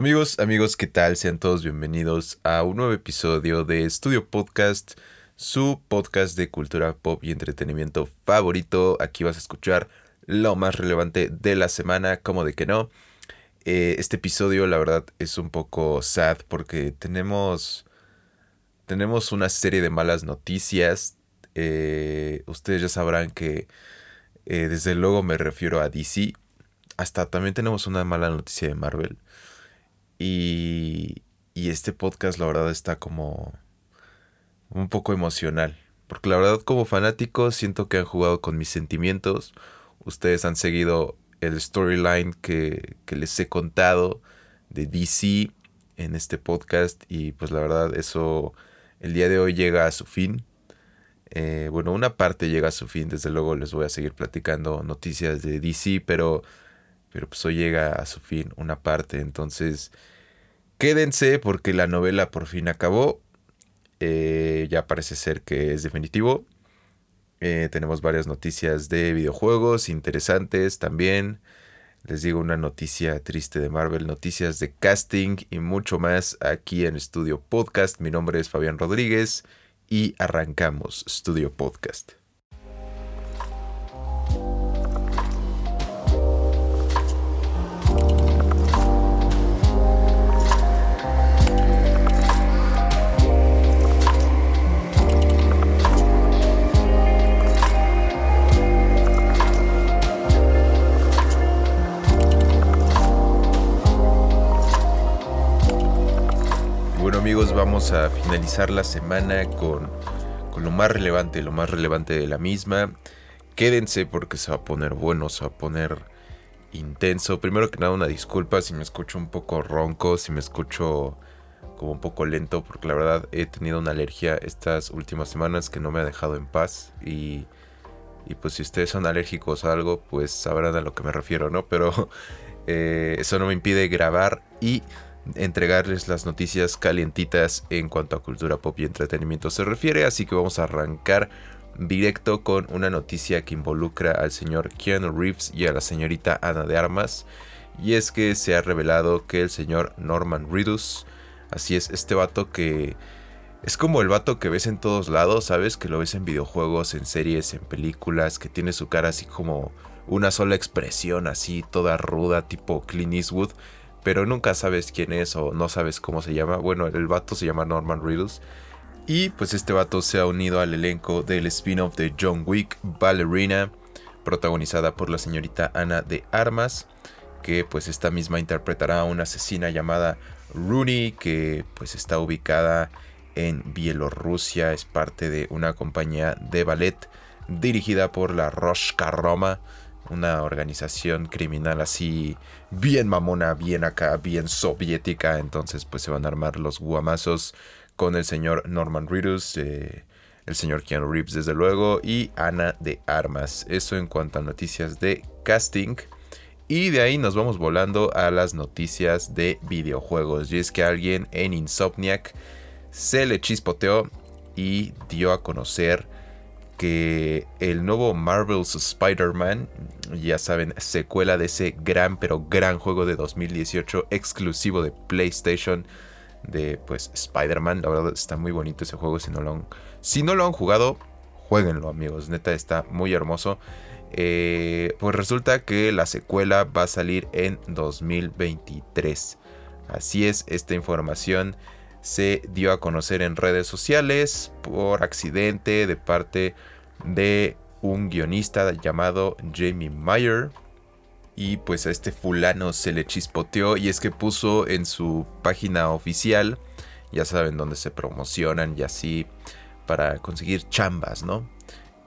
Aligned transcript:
Amigos, 0.00 0.38
amigos, 0.38 0.76
¿qué 0.76 0.86
tal? 0.86 1.16
Sean 1.16 1.40
todos 1.40 1.64
bienvenidos 1.64 2.38
a 2.44 2.62
un 2.62 2.76
nuevo 2.76 2.92
episodio 2.92 3.64
de 3.64 3.82
Estudio 3.82 4.28
Podcast, 4.28 4.92
su 5.34 5.82
podcast 5.88 6.36
de 6.36 6.50
cultura 6.50 6.94
pop 6.94 7.24
y 7.24 7.32
entretenimiento 7.32 8.08
favorito. 8.24 8.96
Aquí 9.00 9.24
vas 9.24 9.34
a 9.34 9.40
escuchar 9.40 9.88
lo 10.24 10.54
más 10.54 10.76
relevante 10.76 11.30
de 11.30 11.56
la 11.56 11.68
semana, 11.68 12.18
como 12.18 12.44
de 12.44 12.54
que 12.54 12.64
no. 12.64 12.90
Eh, 13.64 13.96
este 13.98 14.18
episodio, 14.18 14.68
la 14.68 14.78
verdad, 14.78 15.04
es 15.18 15.36
un 15.36 15.50
poco 15.50 16.00
sad 16.00 16.38
porque 16.46 16.92
tenemos, 16.92 17.84
tenemos 18.86 19.32
una 19.32 19.48
serie 19.48 19.80
de 19.80 19.90
malas 19.90 20.22
noticias. 20.22 21.16
Eh, 21.56 22.44
ustedes 22.46 22.82
ya 22.82 22.88
sabrán 22.88 23.32
que 23.32 23.66
eh, 24.46 24.68
desde 24.68 24.94
luego 24.94 25.24
me 25.24 25.36
refiero 25.38 25.80
a 25.80 25.88
DC. 25.88 26.34
Hasta 26.96 27.26
también 27.26 27.54
tenemos 27.54 27.88
una 27.88 28.04
mala 28.04 28.30
noticia 28.30 28.68
de 28.68 28.76
Marvel. 28.76 29.18
Y, 30.18 31.22
y 31.54 31.70
este 31.70 31.92
podcast 31.92 32.38
la 32.38 32.46
verdad 32.46 32.70
está 32.70 32.98
como 32.98 33.52
un 34.70 34.88
poco 34.88 35.12
emocional. 35.12 35.76
Porque 36.06 36.28
la 36.28 36.36
verdad 36.38 36.60
como 36.62 36.84
fanático 36.84 37.50
siento 37.50 37.88
que 37.88 37.98
han 37.98 38.04
jugado 38.04 38.40
con 38.40 38.56
mis 38.56 38.68
sentimientos. 38.68 39.52
Ustedes 40.04 40.44
han 40.44 40.56
seguido 40.56 41.16
el 41.40 41.60
storyline 41.60 42.32
que, 42.40 42.96
que 43.04 43.16
les 43.16 43.38
he 43.38 43.48
contado 43.48 44.20
de 44.70 44.86
DC 44.86 45.52
en 45.96 46.14
este 46.14 46.38
podcast. 46.38 47.04
Y 47.08 47.32
pues 47.32 47.50
la 47.50 47.60
verdad 47.60 47.94
eso 47.94 48.54
el 49.00 49.12
día 49.12 49.28
de 49.28 49.38
hoy 49.38 49.54
llega 49.54 49.86
a 49.86 49.92
su 49.92 50.06
fin. 50.06 50.44
Eh, 51.30 51.68
bueno, 51.70 51.92
una 51.92 52.16
parte 52.16 52.48
llega 52.48 52.68
a 52.68 52.72
su 52.72 52.88
fin. 52.88 53.08
Desde 53.08 53.30
luego 53.30 53.54
les 53.54 53.72
voy 53.72 53.84
a 53.84 53.90
seguir 53.90 54.14
platicando 54.14 54.82
noticias 54.82 55.42
de 55.42 55.60
DC. 55.60 56.02
Pero 56.04 56.42
pero 57.12 57.28
pues 57.28 57.44
hoy 57.44 57.56
llega 57.56 57.92
a 57.92 58.06
su 58.06 58.20
fin 58.20 58.52
una 58.56 58.80
parte. 58.80 59.20
Entonces, 59.20 59.92
quédense 60.78 61.38
porque 61.38 61.72
la 61.72 61.86
novela 61.86 62.30
por 62.30 62.46
fin 62.46 62.68
acabó. 62.68 63.20
Eh, 64.00 64.68
ya 64.70 64.86
parece 64.86 65.16
ser 65.16 65.42
que 65.42 65.72
es 65.74 65.82
definitivo. 65.82 66.44
Eh, 67.40 67.68
tenemos 67.70 68.00
varias 68.00 68.26
noticias 68.26 68.88
de 68.88 69.12
videojuegos 69.12 69.88
interesantes 69.88 70.78
también. 70.78 71.40
Les 72.04 72.22
digo 72.22 72.40
una 72.40 72.56
noticia 72.56 73.22
triste 73.22 73.60
de 73.60 73.70
Marvel, 73.70 74.06
noticias 74.06 74.58
de 74.58 74.72
casting 74.72 75.36
y 75.50 75.58
mucho 75.58 75.98
más 75.98 76.38
aquí 76.40 76.86
en 76.86 76.96
Estudio 76.96 77.40
Podcast. 77.40 78.00
Mi 78.00 78.10
nombre 78.10 78.40
es 78.40 78.48
Fabián 78.48 78.78
Rodríguez 78.78 79.44
y 79.88 80.14
arrancamos 80.18 81.04
Studio 81.08 81.52
Podcast. 81.52 82.27
Vamos 107.46 107.92
a 107.92 108.10
finalizar 108.10 108.68
la 108.68 108.82
semana 108.82 109.48
con, 109.48 109.88
lo 110.56 110.70
más 110.72 110.90
relevante, 110.90 111.40
lo 111.40 111.52
más 111.52 111.70
relevante 111.70 112.18
de 112.18 112.26
la 112.26 112.36
misma. 112.36 112.94
Quédense 113.54 114.06
porque 114.06 114.36
se 114.36 114.50
va 114.50 114.56
a 114.56 114.64
poner 114.64 114.94
bueno, 114.94 115.28
se 115.28 115.42
va 115.44 115.46
a 115.46 115.56
poner 115.56 116.02
intenso. 116.72 117.40
Primero 117.40 117.70
que 117.70 117.78
nada, 117.78 117.92
una 117.92 118.08
disculpa 118.08 118.60
si 118.60 118.74
me 118.74 118.82
escucho 118.82 119.18
un 119.18 119.28
poco 119.28 119.62
ronco, 119.62 120.18
si 120.18 120.32
me 120.32 120.40
escucho 120.40 121.16
como 121.76 121.92
un 121.92 122.00
poco 122.00 122.26
lento, 122.26 122.64
porque 122.64 122.88
la 122.88 122.94
verdad 122.94 123.28
he 123.30 123.46
tenido 123.46 123.78
una 123.78 123.92
alergia 123.92 124.34
estas 124.34 124.90
últimas 124.90 125.28
semanas 125.28 125.70
que 125.70 125.78
no 125.78 125.92
me 125.92 126.00
ha 126.00 126.04
dejado 126.04 126.34
en 126.34 126.46
paz. 126.46 126.92
Y, 127.04 127.46
y 128.26 128.34
pues 128.34 128.54
si 128.54 128.62
ustedes 128.62 128.90
son 128.90 129.06
alérgicos 129.06 129.64
a 129.64 129.72
algo, 129.72 130.00
pues 130.00 130.32
sabrán 130.32 130.74
a 130.74 130.80
lo 130.80 130.92
que 130.92 131.04
me 131.04 131.12
refiero, 131.12 131.50
¿no? 131.50 131.66
Pero 131.66 132.08
eh, 132.66 133.14
eso 133.20 133.38
no 133.38 133.46
me 133.46 133.52
impide 133.52 133.86
grabar 133.86 134.42
y 134.60 134.82
entregarles 135.34 136.08
las 136.08 136.26
noticias 136.26 136.76
calientitas 136.76 137.64
en 137.70 137.88
cuanto 137.88 138.16
a 138.16 138.22
cultura 138.22 138.58
pop 138.58 138.78
y 138.78 138.84
entretenimiento 138.84 139.50
se 139.50 139.64
refiere, 139.64 140.04
así 140.04 140.26
que 140.26 140.34
vamos 140.34 140.58
a 140.58 140.64
arrancar 140.64 141.28
directo 141.78 142.42
con 142.42 142.66
una 142.70 142.90
noticia 142.90 143.44
que 143.44 143.54
involucra 143.54 144.12
al 144.12 144.32
señor 144.32 144.70
Keanu 144.70 145.12
Reeves 145.12 145.52
y 145.54 145.66
a 145.66 145.72
la 145.72 145.80
señorita 145.80 146.38
Ana 146.42 146.64
de 146.64 146.76
Armas, 146.76 147.26
y 147.82 147.94
es 147.94 148.10
que 148.10 148.34
se 148.34 148.56
ha 148.56 148.62
revelado 148.62 149.26
que 149.26 149.42
el 149.42 149.50
señor 149.50 149.94
Norman 149.96 150.48
Reedus, 150.50 151.06
así 151.50 151.76
es, 151.76 151.90
este 151.90 152.14
vato 152.14 152.50
que 152.50 152.96
es 153.62 153.76
como 153.76 154.00
el 154.02 154.08
vato 154.08 154.38
que 154.38 154.48
ves 154.48 154.66
en 154.66 154.78
todos 154.78 155.08
lados, 155.08 155.46
¿sabes? 155.46 155.76
Que 155.76 155.88
lo 155.88 155.98
ves 155.98 156.14
en 156.14 156.24
videojuegos, 156.24 156.94
en 156.94 157.06
series, 157.06 157.54
en 157.54 157.60
películas, 157.60 158.38
que 158.38 158.48
tiene 158.48 158.72
su 158.72 158.88
cara 158.88 159.08
así 159.08 159.26
como 159.26 159.72
una 160.06 160.30
sola 160.30 160.54
expresión, 160.54 161.26
así 161.26 161.64
toda 161.70 161.96
ruda, 161.96 162.48
tipo 162.48 162.82
Clint 162.82 163.14
Eastwood 163.14 163.50
pero 164.08 164.24
nunca 164.24 164.54
sabes 164.54 164.90
quién 164.90 165.12
es 165.12 165.36
o 165.36 165.52
no 165.52 165.68
sabes 165.68 166.00
cómo 166.00 166.22
se 166.22 166.32
llama. 166.32 166.56
Bueno, 166.56 166.86
el 166.86 167.06
vato 167.08 167.34
se 167.34 167.44
llama 167.44 167.66
Norman 167.66 168.02
Reedus. 168.02 168.40
Y 169.06 169.28
pues 169.28 169.52
este 169.52 169.74
vato 169.74 170.00
se 170.00 170.18
ha 170.18 170.24
unido 170.24 170.62
al 170.62 170.72
elenco 170.72 171.22
del 171.22 171.44
spin-off 171.44 171.94
de 171.94 172.14
John 172.18 172.42
Wick, 172.46 172.78
Ballerina, 172.82 173.70
protagonizada 174.24 174.96
por 174.96 175.10
la 175.10 175.18
señorita 175.18 175.70
Ana 175.74 176.00
de 176.00 176.24
Armas, 176.32 176.86
que 177.42 177.66
pues 177.66 177.86
esta 177.86 178.10
misma 178.10 178.40
interpretará 178.40 179.00
a 179.00 179.04
una 179.04 179.24
asesina 179.24 179.68
llamada 179.68 180.16
Rooney, 180.54 181.12
que 181.12 181.66
pues 181.74 181.94
está 181.94 182.18
ubicada 182.18 182.88
en 183.34 183.62
Bielorrusia, 183.74 184.72
es 184.72 184.86
parte 184.86 185.28
de 185.28 185.48
una 185.50 185.74
compañía 185.74 186.34
de 186.40 186.64
ballet 186.64 187.10
dirigida 187.46 188.10
por 188.10 188.32
la 188.32 188.48
Roshka 188.48 189.10
Roma, 189.10 189.60
una 190.08 190.42
organización 190.44 191.26
criminal 191.26 191.82
así 191.82 192.38
bien 192.70 193.08
mamona, 193.08 193.54
bien 193.54 193.84
acá, 193.84 194.16
bien 194.16 194.48
soviética. 194.48 195.38
Entonces 195.38 195.84
pues 195.84 196.02
se 196.02 196.10
van 196.10 196.24
a 196.24 196.28
armar 196.28 196.58
los 196.58 196.78
guamazos 196.78 197.54
con 197.96 198.14
el 198.16 198.24
señor 198.24 198.68
Norman 198.68 199.08
Reedus, 199.08 199.56
eh, 199.56 200.04
el 200.46 200.54
señor 200.54 200.82
Keanu 200.82 201.10
Reeves 201.10 201.34
desde 201.34 201.54
luego 201.54 202.00
y 202.02 202.30
Ana 202.36 202.76
de 202.80 203.00
Armas. 203.06 203.66
Eso 203.68 203.96
en 203.96 204.06
cuanto 204.06 204.38
a 204.38 204.42
noticias 204.42 205.00
de 205.00 205.24
casting. 205.44 205.96
Y 206.68 206.90
de 206.90 207.00
ahí 207.00 207.16
nos 207.16 207.34
vamos 207.34 207.56
volando 207.56 208.14
a 208.14 208.30
las 208.30 208.54
noticias 208.54 209.34
de 209.34 209.58
videojuegos. 209.62 210.52
Y 210.52 210.58
es 210.58 210.70
que 210.70 210.84
alguien 210.84 211.26
en 211.32 211.54
Insomniac 211.54 212.34
se 212.90 213.26
le 213.26 213.40
chispoteó 213.40 214.10
y 214.54 214.92
dio 215.08 215.32
a 215.32 215.42
conocer 215.42 216.06
que 216.78 217.46
el 217.58 217.84
nuevo 217.84 218.14
Marvel's 218.14 218.74
Spider-Man, 218.74 219.68
ya 220.14 220.38
saben, 220.38 220.72
secuela 220.78 221.36
de 221.36 221.46
ese 221.46 221.76
gran 221.78 222.16
pero 222.16 222.46
gran 222.48 222.78
juego 222.78 223.04
de 223.04 223.16
2018 223.16 224.06
exclusivo 224.10 224.80
de 224.82 224.92
PlayStation 224.92 225.86
de 226.44 226.78
pues 226.78 227.10
Spider-Man, 227.12 227.82
la 227.82 227.90
verdad 227.90 228.12
está 228.14 228.36
muy 228.36 228.52
bonito 228.52 228.84
ese 228.84 228.96
juego 228.96 229.18
si 229.18 229.30
no 229.30 229.40
lo 229.40 229.52
han, 229.52 229.66
si 230.00 230.22
no 230.22 230.36
lo 230.36 230.46
han 230.46 230.52
jugado, 230.52 230.96
jueguenlo 231.48 231.88
amigos, 231.88 232.28
neta 232.28 232.52
está 232.52 232.84
muy 232.90 233.12
hermoso. 233.12 233.58
Eh, 234.12 234.94
pues 234.98 235.14
resulta 235.14 235.64
que 235.64 235.92
la 235.92 236.06
secuela 236.06 236.64
va 236.64 236.84
a 236.84 236.86
salir 236.86 237.28
en 237.32 237.58
2023. 237.66 239.36
Así 239.88 240.26
es, 240.26 240.44
esta 240.46 240.74
información 240.74 241.56
se 242.00 242.42
dio 242.52 242.72
a 242.72 242.80
conocer 242.80 243.22
en 243.22 243.36
redes 243.36 243.66
sociales 243.66 244.52
por 244.62 245.02
accidente 245.02 245.86
de 245.86 245.96
parte 245.96 246.54
de 247.04 247.56
un 247.82 248.08
guionista 248.10 248.70
llamado 248.72 249.36
Jamie 249.54 249.90
Meyer. 249.90 250.50
Y 251.36 251.58
pues 251.58 251.86
a 251.86 251.90
este 251.90 252.10
fulano 252.10 252.72
se 252.72 252.92
le 252.92 253.04
chispoteó 253.04 253.76
y 253.76 253.88
es 253.88 254.00
que 254.00 254.10
puso 254.10 254.66
en 254.66 254.84
su 254.84 255.24
página 255.42 255.90
oficial, 255.90 256.58
ya 257.12 257.24
saben, 257.24 257.56
donde 257.56 257.76
se 257.76 257.92
promocionan 257.92 258.74
y 258.76 258.82
así 258.82 259.26
para 259.86 260.18
conseguir 260.18 260.68
chambas, 260.68 261.22
¿no? 261.22 261.48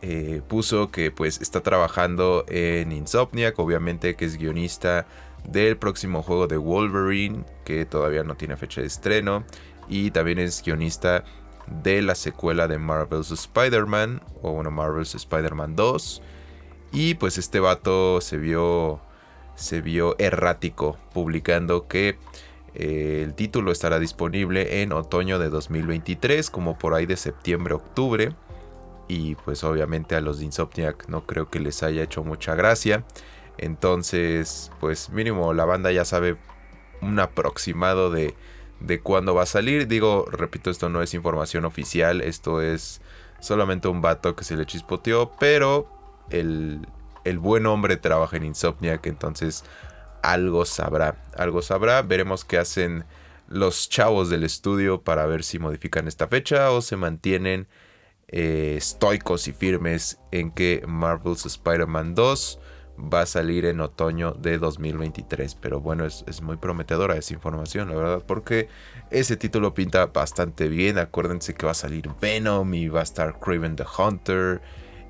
Eh, 0.01 0.41
puso 0.47 0.91
que 0.91 1.11
pues 1.11 1.39
está 1.41 1.61
trabajando 1.61 2.43
en 2.49 2.91
Insomniac, 2.91 3.57
obviamente 3.59 4.15
que 4.15 4.25
es 4.25 4.37
guionista 4.37 5.05
del 5.47 5.77
próximo 5.77 6.23
juego 6.23 6.47
de 6.47 6.57
Wolverine, 6.57 7.45
que 7.63 7.85
todavía 7.85 8.23
no 8.23 8.35
tiene 8.35 8.57
fecha 8.57 8.81
de 8.81 8.87
estreno, 8.87 9.43
y 9.91 10.09
también 10.11 10.39
es 10.39 10.63
guionista 10.63 11.25
de 11.67 12.01
la 12.01 12.15
secuela 12.15 12.69
de 12.69 12.79
Marvel's 12.79 13.29
Spider-Man, 13.29 14.21
o 14.41 14.53
bueno, 14.53 14.71
Marvel's 14.71 15.13
Spider-Man 15.13 15.75
2. 15.75 16.21
Y 16.93 17.15
pues 17.15 17.37
este 17.37 17.59
vato 17.59 18.21
se 18.21 18.37
vio, 18.37 19.01
se 19.55 19.81
vio 19.81 20.15
errático, 20.17 20.97
publicando 21.13 21.89
que 21.89 22.17
eh, 22.73 23.21
el 23.25 23.33
título 23.33 23.73
estará 23.73 23.99
disponible 23.99 24.81
en 24.81 24.93
otoño 24.93 25.39
de 25.39 25.49
2023, 25.49 26.49
como 26.49 26.79
por 26.79 26.93
ahí 26.93 27.05
de 27.05 27.17
septiembre-octubre. 27.17 28.33
Y 29.09 29.35
pues 29.35 29.65
obviamente 29.65 30.15
a 30.15 30.21
los 30.21 30.39
de 30.39 30.45
Insomniac 30.45 31.09
no 31.09 31.25
creo 31.25 31.49
que 31.49 31.59
les 31.59 31.83
haya 31.83 32.01
hecho 32.01 32.23
mucha 32.23 32.55
gracia. 32.55 33.03
Entonces, 33.57 34.71
pues 34.79 35.09
mínimo 35.09 35.53
la 35.53 35.65
banda 35.65 35.91
ya 35.91 36.05
sabe 36.05 36.37
un 37.01 37.19
aproximado 37.19 38.09
de, 38.09 38.35
de 38.81 38.99
cuándo 38.99 39.33
va 39.33 39.43
a 39.43 39.47
salir. 39.47 39.87
Digo, 39.87 40.25
repito, 40.31 40.69
esto 40.69 40.89
no 40.89 41.01
es 41.01 41.13
información 41.13 41.65
oficial, 41.65 42.21
esto 42.21 42.61
es 42.61 43.01
solamente 43.39 43.87
un 43.87 44.01
vato 44.01 44.35
que 44.35 44.43
se 44.43 44.55
le 44.55 44.65
chispoteó, 44.65 45.31
pero 45.39 45.87
el, 46.29 46.87
el 47.23 47.39
buen 47.39 47.65
hombre 47.65 47.97
trabaja 47.97 48.37
en 48.37 48.45
Insomniac, 48.45 49.05
entonces 49.07 49.63
algo 50.21 50.65
sabrá, 50.65 51.23
algo 51.35 51.61
sabrá. 51.61 52.01
Veremos 52.01 52.45
qué 52.45 52.57
hacen 52.57 53.05
los 53.47 53.89
chavos 53.89 54.29
del 54.29 54.43
estudio 54.43 55.01
para 55.01 55.25
ver 55.25 55.43
si 55.43 55.59
modifican 55.59 56.07
esta 56.07 56.27
fecha 56.27 56.71
o 56.71 56.81
se 56.81 56.95
mantienen 56.95 57.67
eh, 58.27 58.75
estoicos 58.77 59.47
y 59.47 59.53
firmes 59.53 60.19
en 60.31 60.51
que 60.51 60.83
Marvel's 60.87 61.45
Spider-Man 61.45 62.15
2 62.15 62.59
va 62.97 63.21
a 63.21 63.25
salir 63.25 63.65
en 63.65 63.81
otoño 63.81 64.33
de 64.33 64.57
2023. 64.57 65.55
Pero 65.55 65.79
bueno, 65.79 66.05
es, 66.05 66.23
es, 66.27 66.41
muy 66.41 66.57
prometedora 66.57 67.15
esa 67.15 67.33
información, 67.33 67.89
la 67.89 67.95
verdad, 67.95 68.23
porque 68.25 68.67
ese 69.09 69.37
título 69.37 69.73
pinta 69.73 70.07
bastante 70.07 70.67
bien. 70.67 70.97
Acuérdense 70.97 71.53
que 71.53 71.65
va 71.65 71.71
a 71.71 71.75
salir 71.75 72.09
Venom 72.19 72.73
y 72.73 72.87
va 72.87 73.01
a 73.01 73.03
estar 73.03 73.39
Craven 73.39 73.75
the 73.75 73.85
Hunter 73.97 74.61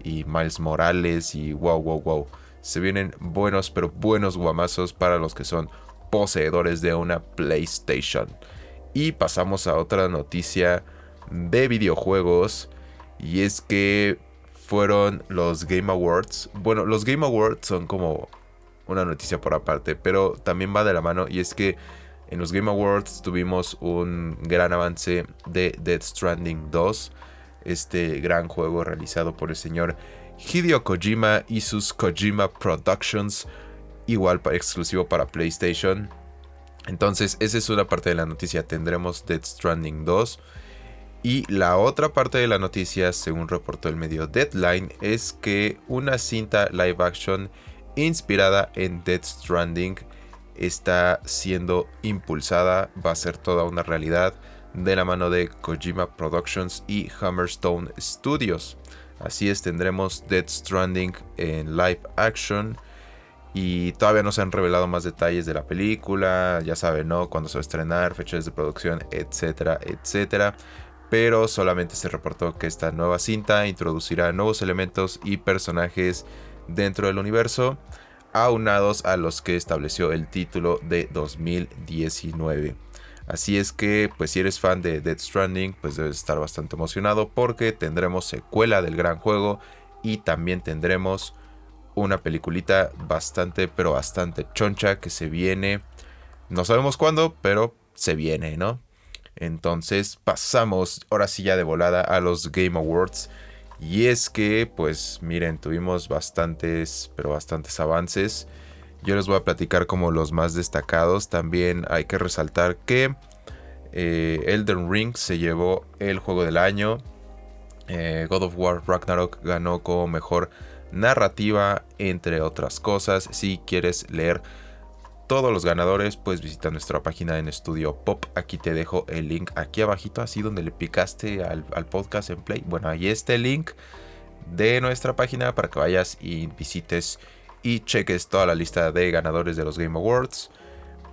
y 0.03 0.23
Miles 0.25 0.59
Morales 0.59 1.35
y 1.35 1.53
wow, 1.53 1.81
wow, 1.81 2.01
wow. 2.01 2.27
Se 2.61 2.79
vienen 2.79 3.15
buenos, 3.19 3.71
pero 3.71 3.89
buenos 3.89 4.37
guamazos 4.37 4.93
para 4.93 5.17
los 5.17 5.33
que 5.33 5.43
son 5.43 5.69
poseedores 6.11 6.81
de 6.81 6.93
una 6.93 7.21
PlayStation. 7.21 8.27
Y 8.93 9.13
pasamos 9.13 9.67
a 9.67 9.75
otra 9.77 10.09
noticia 10.09 10.83
de 11.31 11.67
videojuegos. 11.67 12.69
Y 13.17 13.41
es 13.41 13.61
que 13.61 14.19
fueron 14.71 15.21
los 15.27 15.65
Game 15.65 15.91
Awards. 15.91 16.49
Bueno, 16.53 16.85
los 16.85 17.03
Game 17.03 17.25
Awards 17.25 17.67
son 17.67 17.87
como 17.87 18.29
una 18.87 19.03
noticia 19.03 19.41
por 19.41 19.53
aparte, 19.53 19.97
pero 19.97 20.37
también 20.41 20.73
va 20.73 20.85
de 20.85 20.93
la 20.93 21.01
mano. 21.01 21.25
Y 21.27 21.41
es 21.41 21.53
que 21.53 21.75
en 22.29 22.39
los 22.39 22.53
Game 22.53 22.71
Awards 22.71 23.21
tuvimos 23.21 23.75
un 23.81 24.37
gran 24.43 24.71
avance 24.71 25.25
de 25.45 25.75
Dead 25.77 26.01
Stranding 26.01 26.71
2. 26.71 27.11
Este 27.65 28.21
gran 28.21 28.47
juego 28.47 28.85
realizado 28.85 29.35
por 29.35 29.49
el 29.49 29.57
señor 29.57 29.97
Hideo 30.39 30.85
Kojima 30.85 31.43
y 31.49 31.59
sus 31.59 31.91
Kojima 31.91 32.47
Productions 32.47 33.49
igual 34.07 34.39
exclusivo 34.53 35.05
para 35.05 35.27
PlayStation. 35.27 36.09
Entonces, 36.87 37.35
esa 37.41 37.57
es 37.57 37.69
una 37.69 37.89
parte 37.89 38.07
de 38.07 38.15
la 38.15 38.25
noticia. 38.25 38.65
Tendremos 38.65 39.25
Dead 39.25 39.43
Stranding 39.43 40.05
2. 40.05 40.39
Y 41.23 41.45
la 41.51 41.77
otra 41.77 42.09
parte 42.09 42.39
de 42.39 42.47
la 42.47 42.57
noticia, 42.57 43.13
según 43.13 43.47
reportó 43.47 43.89
el 43.89 43.95
medio 43.95 44.25
Deadline, 44.25 44.91
es 45.01 45.33
que 45.33 45.77
una 45.87 46.17
cinta 46.17 46.67
live 46.71 46.97
action 46.99 47.51
inspirada 47.95 48.71
en 48.75 49.03
Dead 49.03 49.21
Stranding 49.23 49.97
está 50.55 51.21
siendo 51.25 51.87
impulsada, 52.01 52.89
va 53.05 53.11
a 53.11 53.15
ser 53.15 53.37
toda 53.37 53.63
una 53.63 53.83
realidad 53.83 54.33
de 54.73 54.95
la 54.95 55.05
mano 55.05 55.29
de 55.29 55.49
Kojima 55.49 56.15
Productions 56.15 56.83
y 56.87 57.09
Hammerstone 57.19 57.91
Studios. 57.99 58.77
Así 59.19 59.49
es, 59.49 59.61
tendremos 59.61 60.25
Dead 60.27 60.47
Stranding 60.47 61.13
en 61.37 61.77
live 61.77 62.01
action 62.15 62.77
y 63.53 63.91
todavía 63.93 64.23
no 64.23 64.31
se 64.31 64.41
han 64.41 64.51
revelado 64.51 64.87
más 64.87 65.03
detalles 65.03 65.45
de 65.45 65.53
la 65.53 65.67
película, 65.67 66.61
ya 66.63 66.75
saben, 66.75 67.09
¿no? 67.09 67.29
Cuándo 67.29 67.49
se 67.49 67.57
va 67.57 67.59
a 67.59 67.61
estrenar, 67.61 68.15
fechas 68.15 68.45
de 68.45 68.51
producción, 68.51 69.03
etcétera, 69.11 69.79
etcétera. 69.83 70.55
Pero 71.11 71.49
solamente 71.49 71.95
se 71.95 72.07
reportó 72.07 72.57
que 72.57 72.67
esta 72.67 72.93
nueva 72.93 73.19
cinta 73.19 73.67
introducirá 73.67 74.31
nuevos 74.31 74.61
elementos 74.61 75.19
y 75.25 75.37
personajes 75.37 76.25
dentro 76.69 77.07
del 77.07 77.17
universo, 77.17 77.77
aunados 78.31 79.03
a 79.03 79.17
los 79.17 79.41
que 79.41 79.57
estableció 79.57 80.13
el 80.13 80.29
título 80.29 80.79
de 80.83 81.09
2019. 81.11 82.77
Así 83.27 83.57
es 83.57 83.73
que, 83.73 84.09
pues 84.17 84.31
si 84.31 84.39
eres 84.39 84.61
fan 84.61 84.81
de 84.81 85.01
Dead 85.01 85.19
Stranding, 85.19 85.73
pues 85.73 85.97
debes 85.97 86.15
estar 86.15 86.39
bastante 86.39 86.77
emocionado 86.77 87.27
porque 87.27 87.73
tendremos 87.73 88.23
secuela 88.23 88.81
del 88.81 88.95
gran 88.95 89.17
juego 89.17 89.59
y 90.03 90.19
también 90.19 90.61
tendremos 90.61 91.33
una 91.93 92.19
peliculita 92.19 92.91
bastante, 93.07 93.67
pero 93.67 93.91
bastante 93.91 94.47
choncha 94.53 95.01
que 95.01 95.09
se 95.09 95.27
viene. 95.27 95.81
No 96.47 96.63
sabemos 96.63 96.95
cuándo, 96.95 97.35
pero 97.41 97.75
se 97.95 98.15
viene, 98.15 98.55
¿no? 98.55 98.79
Entonces 99.35 100.17
pasamos 100.23 101.05
ahora 101.09 101.27
sí 101.27 101.43
ya 101.43 101.55
de 101.55 101.63
volada 101.63 102.01
a 102.01 102.19
los 102.19 102.51
Game 102.51 102.77
Awards. 102.77 103.29
Y 103.79 104.05
es 104.05 104.29
que, 104.29 104.71
pues 104.73 105.19
miren, 105.21 105.57
tuvimos 105.57 106.07
bastantes, 106.07 107.11
pero 107.15 107.31
bastantes 107.31 107.79
avances. 107.79 108.47
Yo 109.03 109.15
les 109.15 109.25
voy 109.25 109.37
a 109.37 109.43
platicar 109.43 109.87
como 109.87 110.11
los 110.11 110.31
más 110.31 110.53
destacados. 110.53 111.29
También 111.29 111.85
hay 111.89 112.05
que 112.05 112.19
resaltar 112.19 112.77
que 112.77 113.15
eh, 113.91 114.43
Elden 114.45 114.91
Ring 114.91 115.15
se 115.17 115.39
llevó 115.39 115.85
el 115.99 116.19
juego 116.19 116.43
del 116.43 116.57
año. 116.57 116.99
Eh, 117.87 118.27
God 118.29 118.43
of 118.43 118.53
War 118.55 118.83
Ragnarok 118.85 119.39
ganó 119.43 119.81
como 119.81 120.07
mejor 120.07 120.51
narrativa, 120.91 121.83
entre 121.97 122.41
otras 122.41 122.79
cosas. 122.79 123.27
Si 123.31 123.59
quieres 123.65 124.09
leer 124.11 124.41
todos 125.31 125.53
los 125.53 125.63
ganadores, 125.63 126.17
pues 126.17 126.41
visita 126.41 126.71
nuestra 126.71 127.03
página 127.03 127.39
en 127.39 127.47
Estudio 127.47 127.95
Pop. 127.95 128.25
Aquí 128.35 128.57
te 128.57 128.73
dejo 128.73 129.05
el 129.07 129.29
link 129.29 129.49
aquí 129.55 129.81
abajito, 129.81 130.21
así 130.21 130.41
donde 130.41 130.61
le 130.61 130.71
picaste 130.71 131.41
al, 131.41 131.63
podcast 131.85 132.31
en 132.31 132.41
Play. 132.41 132.65
Bueno, 132.67 132.89
ahí 132.89 133.07
está 133.07 133.33
el 133.35 133.43
link 133.43 133.71
de 134.53 134.81
nuestra 134.81 135.15
página 135.15 135.55
para 135.55 135.69
que 135.69 135.79
vayas 135.79 136.17
y 136.19 136.47
visites 136.47 137.17
y 137.63 137.79
cheques 137.79 138.27
toda 138.27 138.45
la 138.45 138.55
lista 138.55 138.91
de 138.91 139.09
ganadores 139.09 139.55
de 139.55 139.63
los 139.63 139.77
Game 139.77 139.97
Awards. 139.97 140.51